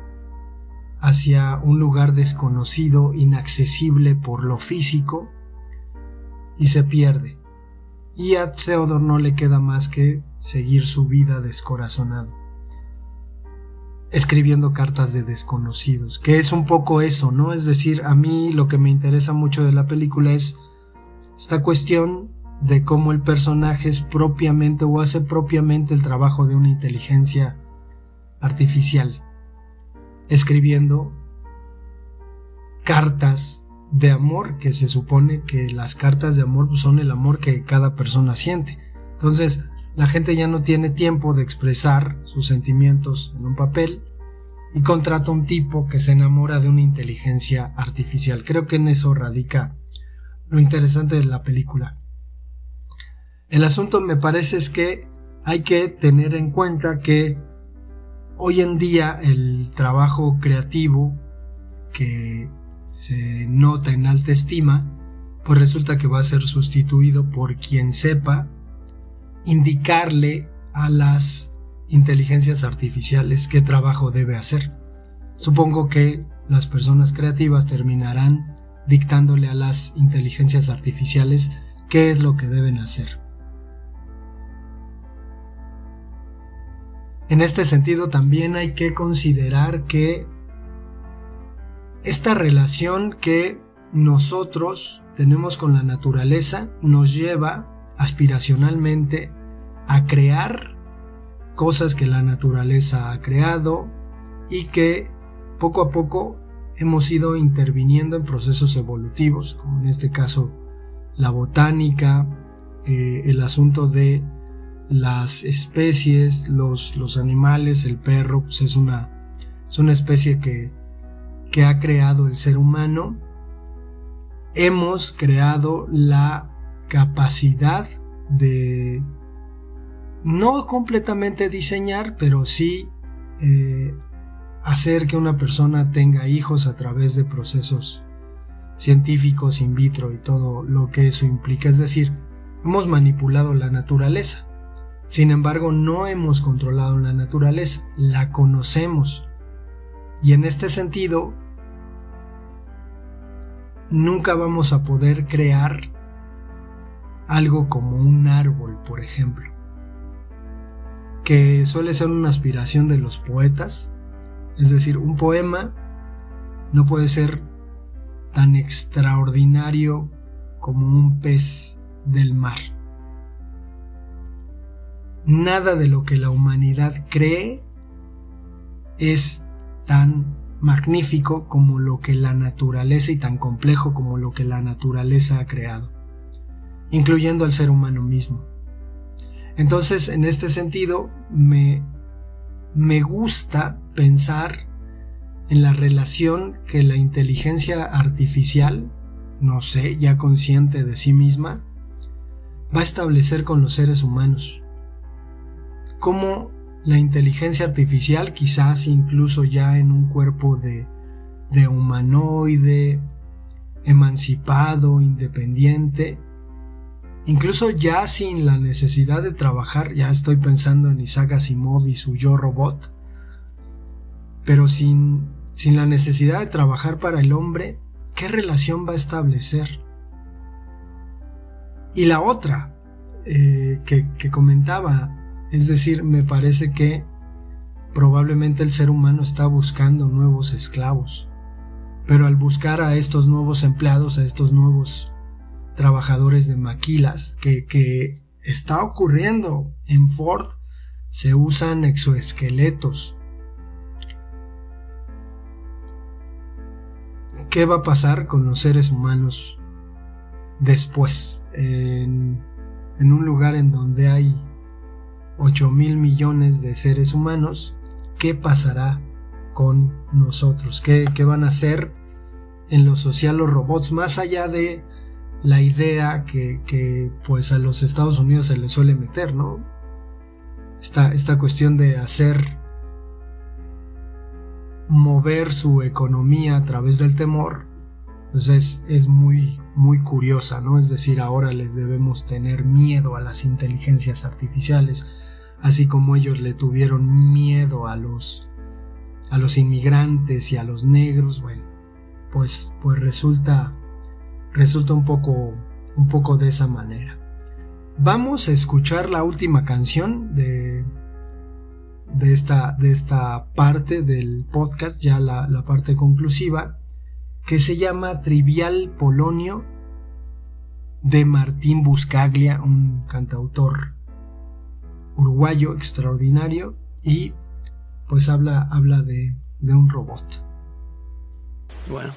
hacia 1.01 1.57
un 1.57 1.79
lugar 1.79 2.13
desconocido, 2.13 3.13
inaccesible 3.13 4.15
por 4.15 4.43
lo 4.43 4.57
físico, 4.57 5.29
y 6.57 6.67
se 6.67 6.83
pierde. 6.83 7.37
Y 8.15 8.35
a 8.35 8.51
Theodore 8.51 9.03
no 9.03 9.17
le 9.17 9.33
queda 9.33 9.59
más 9.59 9.87
que 9.87 10.23
seguir 10.39 10.85
su 10.85 11.05
vida 11.05 11.39
descorazonado, 11.39 12.33
escribiendo 14.11 14.73
cartas 14.73 15.13
de 15.13 15.23
desconocidos, 15.23 16.19
que 16.19 16.39
es 16.39 16.51
un 16.51 16.65
poco 16.65 17.01
eso, 17.01 17.31
¿no? 17.31 17.53
Es 17.53 17.65
decir, 17.65 18.01
a 18.05 18.15
mí 18.15 18.51
lo 18.51 18.67
que 18.67 18.77
me 18.77 18.89
interesa 18.89 19.33
mucho 19.33 19.63
de 19.63 19.71
la 19.71 19.85
película 19.87 20.33
es 20.33 20.57
esta 21.37 21.61
cuestión 21.61 22.31
de 22.61 22.83
cómo 22.83 23.11
el 23.11 23.21
personaje 23.21 23.87
es 23.87 24.01
propiamente 24.01 24.85
o 24.85 24.99
hace 24.99 25.21
propiamente 25.21 25.93
el 25.93 26.01
trabajo 26.01 26.45
de 26.45 26.55
una 26.55 26.69
inteligencia 26.69 27.53
artificial 28.41 29.23
escribiendo 30.27 31.11
cartas 32.83 33.65
de 33.91 34.11
amor, 34.11 34.57
que 34.57 34.73
se 34.73 34.87
supone 34.87 35.41
que 35.41 35.69
las 35.69 35.95
cartas 35.95 36.35
de 36.35 36.43
amor 36.43 36.75
son 36.77 36.99
el 36.99 37.11
amor 37.11 37.39
que 37.39 37.63
cada 37.63 37.95
persona 37.95 38.35
siente. 38.35 38.77
Entonces, 39.13 39.65
la 39.95 40.07
gente 40.07 40.35
ya 40.35 40.47
no 40.47 40.61
tiene 40.61 40.89
tiempo 40.89 41.33
de 41.33 41.43
expresar 41.43 42.17
sus 42.25 42.47
sentimientos 42.47 43.33
en 43.37 43.45
un 43.45 43.55
papel 43.55 44.01
y 44.73 44.81
contrata 44.81 45.31
un 45.31 45.45
tipo 45.45 45.87
que 45.87 45.99
se 45.99 46.11
enamora 46.11 46.59
de 46.59 46.69
una 46.69 46.81
inteligencia 46.81 47.73
artificial. 47.75 48.43
Creo 48.45 48.67
que 48.67 48.75
en 48.75 48.87
eso 48.87 49.13
radica 49.13 49.75
lo 50.47 50.59
interesante 50.59 51.15
de 51.15 51.25
la 51.25 51.43
película. 51.43 51.97
El 53.49 53.63
asunto 53.63 53.99
me 53.99 54.15
parece 54.15 54.57
es 54.57 54.69
que 54.69 55.07
hay 55.43 55.61
que 55.61 55.87
tener 55.87 56.35
en 56.35 56.51
cuenta 56.51 56.99
que 56.99 57.37
hoy 58.37 58.61
en 58.61 58.77
día 58.77 59.19
el 59.21 59.71
trabajo 59.75 60.37
creativo 60.39 61.15
que 61.91 62.49
se 62.85 63.47
nota 63.47 63.91
en 63.91 64.07
alta 64.07 64.31
estima, 64.31 64.85
pues 65.43 65.59
resulta 65.59 65.97
que 65.97 66.07
va 66.07 66.19
a 66.19 66.23
ser 66.23 66.43
sustituido 66.43 67.29
por 67.29 67.55
quien 67.57 67.91
sepa 67.91 68.47
indicarle 69.45 70.49
a 70.73 70.89
las 70.89 71.51
inteligencias 71.87 72.63
artificiales 72.63 73.47
qué 73.47 73.61
trabajo 73.61 74.11
debe 74.11 74.37
hacer. 74.37 74.71
Supongo 75.35 75.89
que 75.89 76.25
las 76.47 76.67
personas 76.67 77.13
creativas 77.13 77.65
terminarán 77.65 78.57
dictándole 78.87 79.47
a 79.49 79.53
las 79.53 79.93
inteligencias 79.95 80.69
artificiales 80.69 81.51
qué 81.89 82.09
es 82.09 82.21
lo 82.21 82.37
que 82.37 82.47
deben 82.47 82.79
hacer. 82.79 83.19
En 87.29 87.41
este 87.41 87.65
sentido 87.65 88.09
también 88.09 88.55
hay 88.55 88.73
que 88.73 88.93
considerar 88.95 89.85
que 89.85 90.25
esta 92.03 92.33
relación 92.33 93.13
que 93.13 93.61
nosotros 93.93 95.03
tenemos 95.15 95.57
con 95.57 95.73
la 95.73 95.83
naturaleza 95.83 96.69
nos 96.81 97.13
lleva 97.13 97.78
aspiracionalmente 97.99 99.31
a 99.85 100.07
crear 100.07 100.75
cosas 101.55 101.93
que 101.93 102.07
la 102.07 102.23
naturaleza 102.23 103.11
ha 103.11 103.21
creado 103.21 103.87
y 104.49 104.65
que 104.65 105.11
poco 105.59 105.81
a 105.81 105.91
poco 105.91 106.37
hemos 106.77 107.11
ido 107.11 107.35
interviniendo 107.35 108.15
en 108.15 108.23
procesos 108.23 108.77
evolutivos, 108.77 109.55
como 109.55 109.81
en 109.81 109.87
este 109.87 110.09
caso 110.09 110.49
la 111.17 111.29
botánica, 111.29 112.25
eh, 112.85 113.23
el 113.25 113.41
asunto 113.41 113.87
de 113.87 114.23
las 114.87 115.43
especies, 115.43 116.47
los, 116.47 116.95
los 116.95 117.17
animales, 117.17 117.83
el 117.83 117.97
perro, 117.97 118.43
pues 118.43 118.61
es 118.61 118.77
una, 118.77 119.33
es 119.67 119.77
una 119.77 119.91
especie 119.91 120.39
que, 120.39 120.71
que 121.51 121.65
ha 121.65 121.79
creado 121.79 122.27
el 122.27 122.37
ser 122.37 122.57
humano. 122.57 123.17
Hemos 124.55 125.11
creado 125.11 125.87
la 125.91 126.48
capacidad 126.89 127.87
de 128.29 129.01
no 130.23 130.65
completamente 130.67 131.49
diseñar, 131.49 132.17
pero 132.17 132.45
sí 132.45 132.89
eh, 133.39 133.95
hacer 134.63 135.07
que 135.07 135.15
una 135.15 135.37
persona 135.37 135.91
tenga 135.91 136.27
hijos 136.27 136.67
a 136.67 136.75
través 136.75 137.15
de 137.15 137.23
procesos 137.23 138.03
científicos 138.75 139.61
in 139.61 139.75
vitro 139.75 140.11
y 140.11 140.17
todo 140.17 140.63
lo 140.63 140.91
que 140.91 141.07
eso 141.07 141.25
implica. 141.25 141.69
Es 141.69 141.77
decir, 141.77 142.11
hemos 142.63 142.87
manipulado 142.87 143.53
la 143.53 143.69
naturaleza. 143.69 144.45
Sin 145.07 145.31
embargo, 145.31 145.71
no 145.71 146.07
hemos 146.07 146.41
controlado 146.41 146.97
la 146.99 147.13
naturaleza, 147.13 147.87
la 147.97 148.31
conocemos. 148.31 149.27
Y 150.21 150.33
en 150.33 150.43
este 150.43 150.69
sentido, 150.69 151.33
nunca 153.89 154.35
vamos 154.35 154.71
a 154.71 154.83
poder 154.83 155.25
crear 155.25 155.89
algo 157.29 157.69
como 157.69 157.95
un 157.95 158.27
árbol, 158.27 158.77
por 158.85 158.99
ejemplo, 158.99 159.49
que 161.23 161.65
suele 161.65 161.93
ser 161.93 162.07
una 162.07 162.27
aspiración 162.27 162.89
de 162.89 162.97
los 162.97 163.17
poetas. 163.17 163.93
Es 164.57 164.69
decir, 164.69 164.97
un 164.97 165.15
poema 165.15 165.73
no 166.73 166.85
puede 166.85 167.07
ser 167.07 167.41
tan 168.33 168.57
extraordinario 168.57 170.11
como 170.59 170.85
un 170.85 171.21
pez 171.21 171.79
del 172.05 172.33
mar 172.33 172.57
nada 175.29 175.75
de 175.75 175.87
lo 175.87 176.03
que 176.03 176.17
la 176.17 176.29
humanidad 176.29 177.05
cree 177.09 177.63
es 178.97 179.43
tan 179.85 180.37
magnífico 180.59 181.47
como 181.47 181.79
lo 181.79 181.99
que 181.99 182.15
la 182.15 182.33
naturaleza 182.33 183.11
y 183.11 183.17
tan 183.17 183.37
complejo 183.37 183.93
como 183.93 184.17
lo 184.17 184.31
que 184.31 184.43
la 184.43 184.61
naturaleza 184.61 185.39
ha 185.39 185.45
creado, 185.45 185.91
incluyendo 186.91 187.45
al 187.45 187.51
ser 187.51 187.69
humano 187.69 188.01
mismo. 188.01 188.45
Entonces, 189.57 190.09
en 190.09 190.23
este 190.23 190.49
sentido, 190.49 191.09
me, 191.29 191.83
me 192.73 193.01
gusta 193.01 193.79
pensar 193.95 194.67
en 195.49 195.61
la 195.61 195.73
relación 195.73 196.59
que 196.67 196.83
la 196.83 196.95
inteligencia 196.95 197.83
artificial, 197.83 198.91
no 199.41 199.61
sé, 199.61 199.97
ya 199.97 200.17
consciente 200.17 200.83
de 200.83 200.95
sí 200.95 201.11
misma, 201.11 201.63
va 202.75 202.81
a 202.81 202.83
establecer 202.83 203.43
con 203.43 203.61
los 203.61 203.73
seres 203.73 204.03
humanos 204.03 204.63
cómo 205.99 206.51
la 206.85 206.97
inteligencia 206.97 207.65
artificial, 207.65 208.33
quizás 208.33 208.87
incluso 208.87 209.43
ya 209.43 209.77
en 209.77 209.91
un 209.91 210.07
cuerpo 210.07 210.55
de, 210.55 210.87
de 211.51 211.67
humanoide, 211.67 213.01
emancipado, 213.83 215.01
independiente, 215.01 216.17
incluso 217.29 217.69
ya 217.69 218.07
sin 218.07 218.43
la 218.43 218.57
necesidad 218.57 219.21
de 219.21 219.31
trabajar, 219.31 219.93
ya 219.93 220.09
estoy 220.09 220.37
pensando 220.37 220.89
en 220.89 220.99
Isaac 220.99 221.33
Asimov 221.33 221.87
y 221.87 221.95
su 221.95 222.15
yo 222.15 222.35
robot, 222.37 222.91
pero 224.45 224.67
sin, 224.67 225.27
sin 225.51 225.75
la 225.75 225.85
necesidad 225.85 226.39
de 226.39 226.47
trabajar 226.47 226.97
para 226.97 227.19
el 227.21 227.31
hombre, 227.31 227.77
¿qué 228.15 228.29
relación 228.29 228.87
va 228.87 228.93
a 228.93 228.95
establecer? 228.95 229.79
Y 231.93 232.05
la 232.05 232.19
otra 232.19 232.75
eh, 233.25 233.79
que, 233.85 234.07
que 234.17 234.31
comentaba 234.31 235.15
es 235.51 235.67
decir, 235.67 236.01
me 236.01 236.23
parece 236.23 236.71
que 236.71 237.03
probablemente 237.93 238.63
el 238.63 238.71
ser 238.71 238.89
humano 238.89 239.21
está 239.21 239.45
buscando 239.45 240.07
nuevos 240.07 240.51
esclavos. 240.53 241.29
Pero 242.07 242.25
al 242.25 242.35
buscar 242.35 242.81
a 242.81 242.95
estos 242.95 243.27
nuevos 243.27 243.63
empleados, 243.63 244.17
a 244.17 244.23
estos 244.23 244.51
nuevos 244.51 245.13
trabajadores 245.79 246.45
de 246.45 246.57
maquilas, 246.57 247.37
que, 247.39 247.65
que 247.65 248.21
está 248.43 248.83
ocurriendo 248.83 249.73
en 249.85 250.09
Ford, 250.09 250.49
se 251.07 251.35
usan 251.35 251.85
exoesqueletos. 251.85 253.15
¿Qué 257.49 257.63
va 257.63 257.75
a 257.75 257.83
pasar 257.83 258.27
con 258.27 258.45
los 258.45 258.59
seres 258.59 258.91
humanos 258.91 259.57
después? 260.59 261.41
En, 261.53 262.43
en 262.99 263.13
un 263.13 263.23
lugar 263.23 263.55
en 263.55 263.71
donde 263.71 264.09
hay 264.09 264.35
8 265.37 265.71
mil 265.71 265.95
millones 265.95 266.61
de 266.61 266.75
seres 266.75 267.13
humanos, 267.13 267.77
¿qué 268.17 268.35
pasará 268.35 268.99
con 269.53 269.93
nosotros? 270.11 270.81
¿Qué, 270.81 271.05
¿Qué, 271.15 271.23
van 271.23 271.45
a 271.45 271.47
hacer 271.47 271.93
en 272.69 272.83
lo 272.83 272.97
social 272.97 273.37
los 273.37 273.49
robots 273.49 273.93
más 273.93 274.19
allá 274.19 274.49
de 274.49 274.83
la 275.43 275.61
idea 275.61 276.25
que, 276.25 276.61
que, 276.65 277.11
pues 277.25 277.51
a 277.51 277.59
los 277.59 277.83
Estados 277.83 278.19
Unidos 278.19 278.47
se 278.47 278.57
les 278.57 278.71
suele 278.71 278.95
meter, 278.95 279.33
¿no? 279.33 279.59
Esta, 280.81 281.13
esta 281.13 281.37
cuestión 281.37 281.77
de 281.77 281.97
hacer 281.97 282.57
mover 284.89 285.53
su 285.53 285.81
economía 285.81 286.57
a 286.57 286.63
través 286.63 286.97
del 286.97 287.15
temor, 287.15 287.67
pues 288.31 288.49
es, 288.49 288.83
es, 288.87 289.07
muy, 289.07 289.59
muy 289.75 290.01
curiosa, 290.01 290.61
¿no? 290.61 290.79
Es 290.79 290.89
decir, 290.89 291.21
ahora 291.21 291.51
les 291.51 291.75
debemos 291.75 292.25
tener 292.25 292.65
miedo 292.65 293.15
a 293.15 293.21
las 293.21 293.45
inteligencias 293.45 294.25
artificiales, 294.25 295.07
así 295.61 295.87
como 295.87 296.15
ellos 296.15 296.39
le 296.41 296.53
tuvieron 296.53 297.33
miedo 297.33 297.87
a 297.87 297.95
los, 297.95 298.49
a 299.29 299.37
los 299.37 299.57
inmigrantes 299.57 300.51
y 300.51 300.57
a 300.57 300.63
los 300.63 300.83
negros, 300.83 301.41
bueno, 301.41 301.63
pues, 302.31 302.71
pues 302.81 302.99
resulta, 302.99 303.75
resulta 304.59 304.93
un 304.93 305.05
poco, 305.05 305.53
un 305.95 306.09
poco 306.09 306.35
de 306.35 306.49
esa 306.49 306.67
manera. 306.67 307.17
Vamos 307.97 308.49
a 308.49 308.51
escuchar 308.51 309.09
la 309.09 309.23
última 309.23 309.63
canción 309.63 310.35
de, 310.35 310.83
de, 312.13 312.33
esta, 312.33 312.73
de 312.73 312.91
esta 312.91 313.45
parte 313.55 314.01
del 314.01 314.45
podcast, 314.51 315.01
ya 315.01 315.17
la, 315.21 315.47
la 315.47 315.63
parte 315.63 315.95
conclusiva, 315.95 316.77
que 317.45 317.59
se 317.59 317.77
llama 317.77 318.21
Trivial 318.21 318.91
Polonio 318.99 319.63
de 321.03 321.23
Martín 321.23 321.81
Buscaglia, 321.81 322.61
un 322.61 323.05
cantautor 323.07 323.93
uruguayo 325.15 325.73
extraordinario 325.73 326.75
y 327.01 327.33
pues 328.09 328.27
habla, 328.27 328.67
habla 328.69 329.01
de, 329.03 329.37
de 329.59 329.73
un 329.73 329.89
robot. 329.89 330.43
Bueno. 331.89 332.11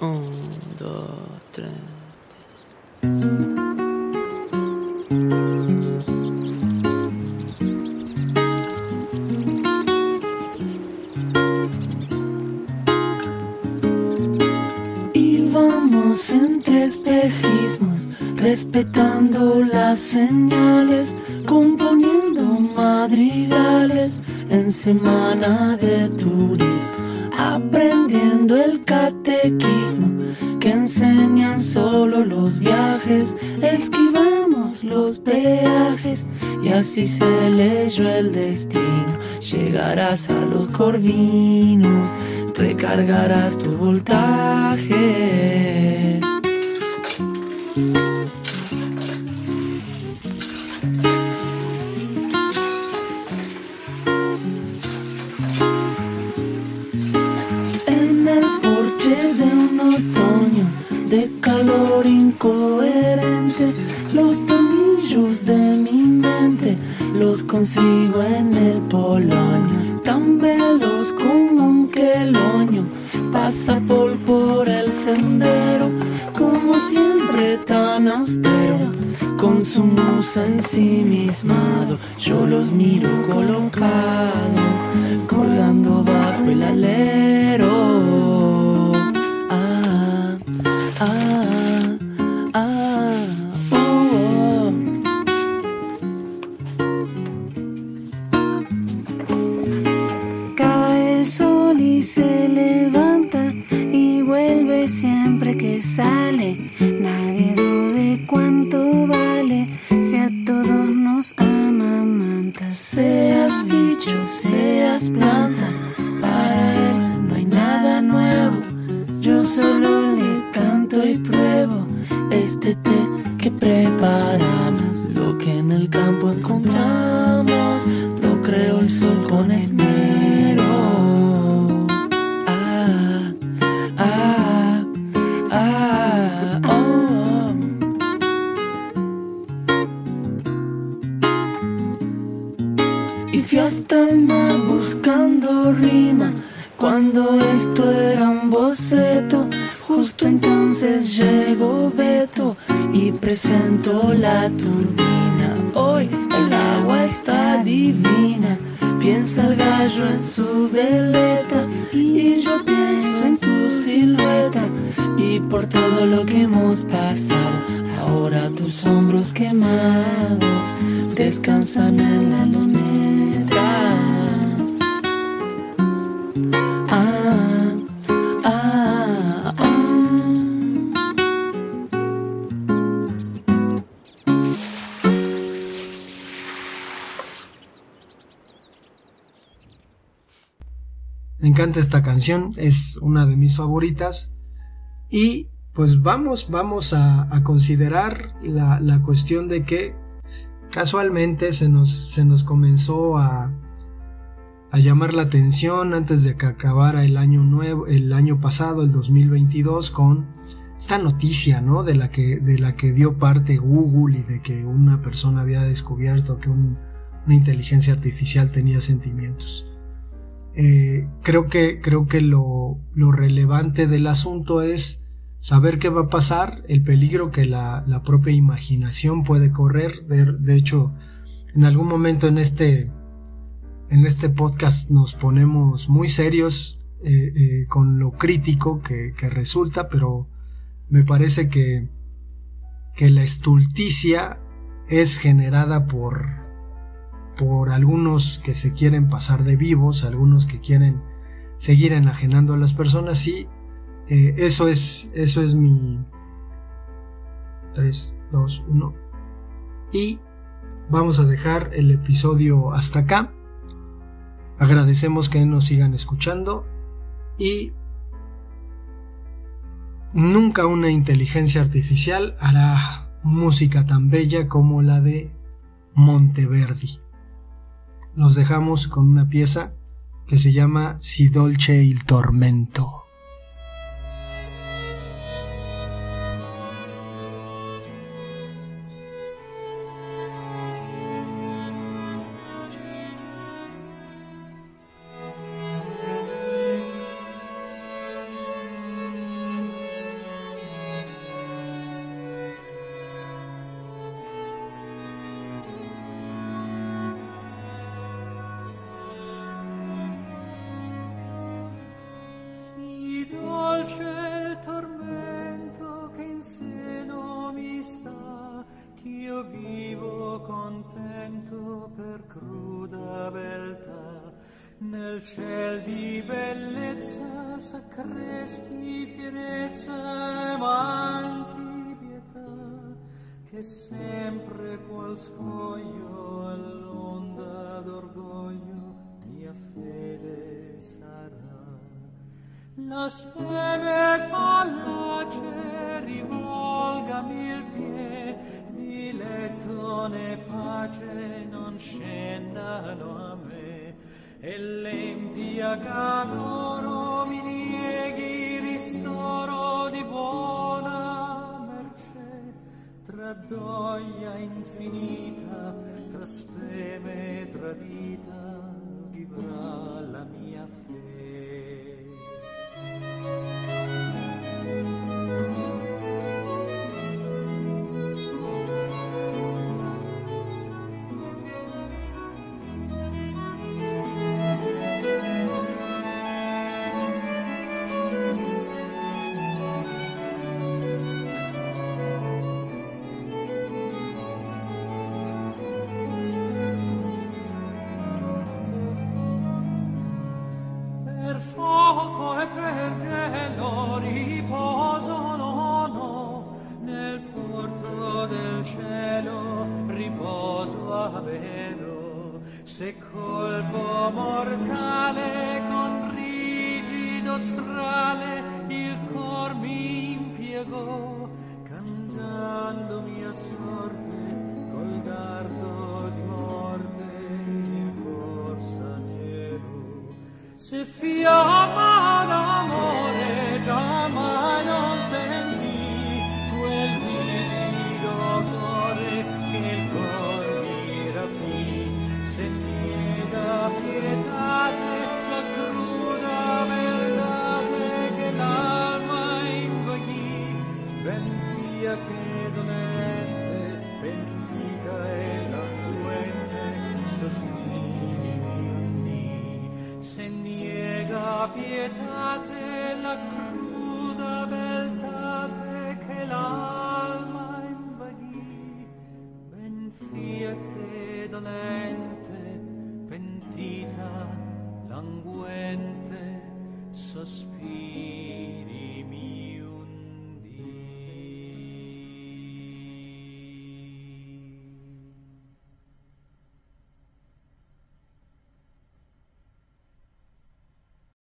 Un, 0.00 0.30
dos, 0.78 1.08
tres. 1.52 1.68
Y 15.14 15.50
vamos 15.52 16.30
entre 16.32 16.84
espejismos, 16.84 18.08
respetando 18.36 19.62
las 19.62 20.00
señales, 20.00 21.14
componiendo 21.46 22.42
madrigales 22.42 24.20
en 24.50 24.72
semana 24.72 25.76
de 25.76 26.08
turismo, 26.08 26.93
aprendiendo 27.36 28.56
el 28.56 28.84
catequismo 28.84 30.14
que 30.60 30.70
enseñan 30.70 31.60
solo 31.60 32.24
los 32.24 32.58
viajes, 32.58 33.36
esquivamos 33.60 34.82
los 34.82 35.18
peajes 35.18 36.26
y 36.62 36.70
así 36.70 37.06
se 37.06 37.50
leyó 37.50 38.08
el 38.08 38.32
destino. 38.32 39.18
Llegarás 39.40 40.30
a 40.30 40.40
los 40.46 40.68
corvinos, 40.68 42.16
recargarás 42.56 43.58
tu 43.58 43.76
voltaje. 43.76 45.34
Consigo 67.64 68.22
en 68.22 68.54
el 68.54 68.78
polonio, 68.90 70.02
tan 70.04 70.38
veloz 70.38 71.14
como 71.14 71.66
un 71.66 71.88
queloño, 71.88 72.84
pasa 73.32 73.80
por, 73.88 74.14
por 74.26 74.68
el 74.68 74.92
sendero, 74.92 75.88
como 76.36 76.78
siempre 76.78 77.56
tan 77.56 78.08
austero, 78.08 78.92
con 79.38 79.64
su 79.64 79.82
musa 79.82 80.44
ensimismado, 80.46 81.96
yo 82.18 82.44
los 82.44 82.70
miro 82.70 83.08
colocado, 83.32 84.60
colgando 85.26 86.04
bajo 86.04 86.44
el 86.50 86.62
alero. 86.62 87.23
Siempre 105.84 106.23
Ahora 168.00 168.50
tus 168.50 168.84
hombros 168.84 169.32
quemados 169.32 170.68
descansan 171.14 172.00
en 172.00 172.30
la 172.30 172.44
luneta. 172.46 173.94
Ah, 176.88 177.76
ah, 178.44 179.54
ah. 179.56 179.74
Me 191.38 191.48
encanta 191.48 191.78
esta 191.80 192.02
canción, 192.02 192.54
es 192.56 192.96
una 192.98 193.26
de 193.26 193.36
mis 193.36 193.56
favoritas. 193.56 194.32
Y 195.10 195.48
pues 195.74 196.02
vamos, 196.02 196.48
vamos 196.50 196.92
a, 196.92 197.34
a 197.34 197.42
considerar 197.42 198.34
la, 198.42 198.78
la, 198.80 199.02
cuestión 199.02 199.48
de 199.48 199.64
que 199.64 199.96
casualmente 200.70 201.52
se 201.52 201.68
nos, 201.68 201.90
se 201.90 202.24
nos 202.24 202.44
comenzó 202.44 203.18
a, 203.18 203.52
a, 204.70 204.78
llamar 204.78 205.14
la 205.14 205.22
atención 205.22 205.92
antes 205.92 206.22
de 206.22 206.36
que 206.36 206.46
acabara 206.46 207.04
el 207.04 207.16
año 207.16 207.42
nuevo, 207.42 207.88
el 207.88 208.12
año 208.12 208.40
pasado, 208.40 208.82
el 208.82 208.92
2022, 208.92 209.90
con 209.90 210.26
esta 210.78 210.98
noticia, 210.98 211.60
¿no? 211.60 211.82
De 211.82 211.96
la 211.96 212.10
que, 212.10 212.38
de 212.38 212.58
la 212.58 212.74
que 212.74 212.92
dio 212.92 213.18
parte 213.18 213.56
Google 213.56 214.18
y 214.18 214.22
de 214.22 214.42
que 214.42 214.64
una 214.64 215.02
persona 215.02 215.40
había 215.40 215.62
descubierto 215.62 216.38
que 216.38 216.50
un, 216.50 216.78
una 217.26 217.34
inteligencia 217.34 217.92
artificial 217.92 218.52
tenía 218.52 218.80
sentimientos. 218.80 219.66
eh, 220.54 221.08
creo 221.22 221.48
que, 221.48 221.80
creo 221.80 222.06
que 222.06 222.20
lo, 222.20 222.78
lo, 222.94 223.10
relevante 223.10 223.88
del 223.88 224.06
asunto 224.06 224.62
es 224.62 225.03
saber 225.44 225.78
qué 225.78 225.90
va 225.90 226.00
a 226.00 226.08
pasar, 226.08 226.62
el 226.68 226.82
peligro 226.82 227.30
que 227.30 227.44
la, 227.44 227.84
la 227.86 228.02
propia 228.02 228.32
imaginación 228.32 229.24
puede 229.24 229.52
correr. 229.52 230.06
De, 230.06 230.24
de, 230.24 230.56
hecho, 230.56 230.94
en 231.54 231.66
algún 231.66 231.86
momento 231.86 232.28
en 232.28 232.38
este, 232.38 232.90
en 233.90 234.06
este 234.06 234.30
podcast 234.30 234.90
nos 234.90 235.12
ponemos 235.12 235.90
muy 235.90 236.08
serios 236.08 236.78
eh, 237.02 237.10
eh, 237.36 237.66
con 237.68 237.98
lo 237.98 238.12
crítico 238.12 238.80
que, 238.80 239.12
que, 239.12 239.28
resulta, 239.28 239.90
pero 239.90 240.30
me 240.88 241.04
parece 241.04 241.50
que, 241.50 241.90
que 242.96 243.10
la 243.10 243.22
estulticia 243.22 244.40
es 244.88 245.18
generada 245.18 245.86
por, 245.86 246.24
por 247.36 247.68
algunos 247.68 248.40
que 248.42 248.54
se 248.54 248.72
quieren 248.72 249.10
pasar 249.10 249.44
de 249.44 249.56
vivos, 249.56 250.04
algunos 250.04 250.46
que 250.46 250.60
quieren 250.60 251.02
seguir 251.58 251.92
enajenando 251.92 252.54
a 252.54 252.56
las 252.56 252.72
personas 252.72 253.26
y 253.26 253.46
eh, 254.08 254.34
eso 254.38 254.68
es 254.68 255.10
eso 255.14 255.42
es 255.42 255.54
mi 255.54 256.04
3, 257.72 258.14
2, 258.32 258.64
1 258.68 258.94
y 259.92 260.18
vamos 260.90 261.20
a 261.20 261.24
dejar 261.24 261.70
el 261.72 261.90
episodio 261.90 262.72
hasta 262.74 263.00
acá. 263.00 263.32
Agradecemos 264.58 265.28
que 265.28 265.44
nos 265.46 265.66
sigan 265.66 265.94
escuchando 265.94 266.66
y 267.38 267.72
nunca 270.12 270.66
una 270.66 270.90
inteligencia 270.90 271.60
artificial 271.60 272.36
hará 272.40 273.10
música 273.22 273.86
tan 273.86 274.10
bella 274.10 274.48
como 274.48 274.82
la 274.82 275.00
de 275.00 275.32
Monteverdi. 275.94 277.00
Nos 278.14 278.34
dejamos 278.34 278.86
con 278.86 279.08
una 279.08 279.28
pieza 279.28 279.72
que 280.26 280.38
se 280.38 280.52
llama 280.52 280.98
Si 281.00 281.28
dolce 281.28 281.82
il 281.82 282.04
tormento. 282.04 283.03
Sempre 333.64 334.78
qual 334.86 335.16
scoglio 335.16 336.46
all'onda 336.46 337.80
d'orgoglio 337.80 338.94
mia 339.24 339.54
fede 339.72 340.78
sarà. 340.78 341.80
La 342.74 343.08
speme 343.08 344.03
doglia 363.48 364.36
infinita 364.36 365.74
tra 366.10 366.24
speme 366.24 367.48
tradita 367.52 368.72
vivrà 369.10 370.00
la 370.00 370.24
mia 370.24 370.66
fe 370.86 371.93
se 430.74 430.84
fiamma 430.84 431.93
Italia. 461.84 462.23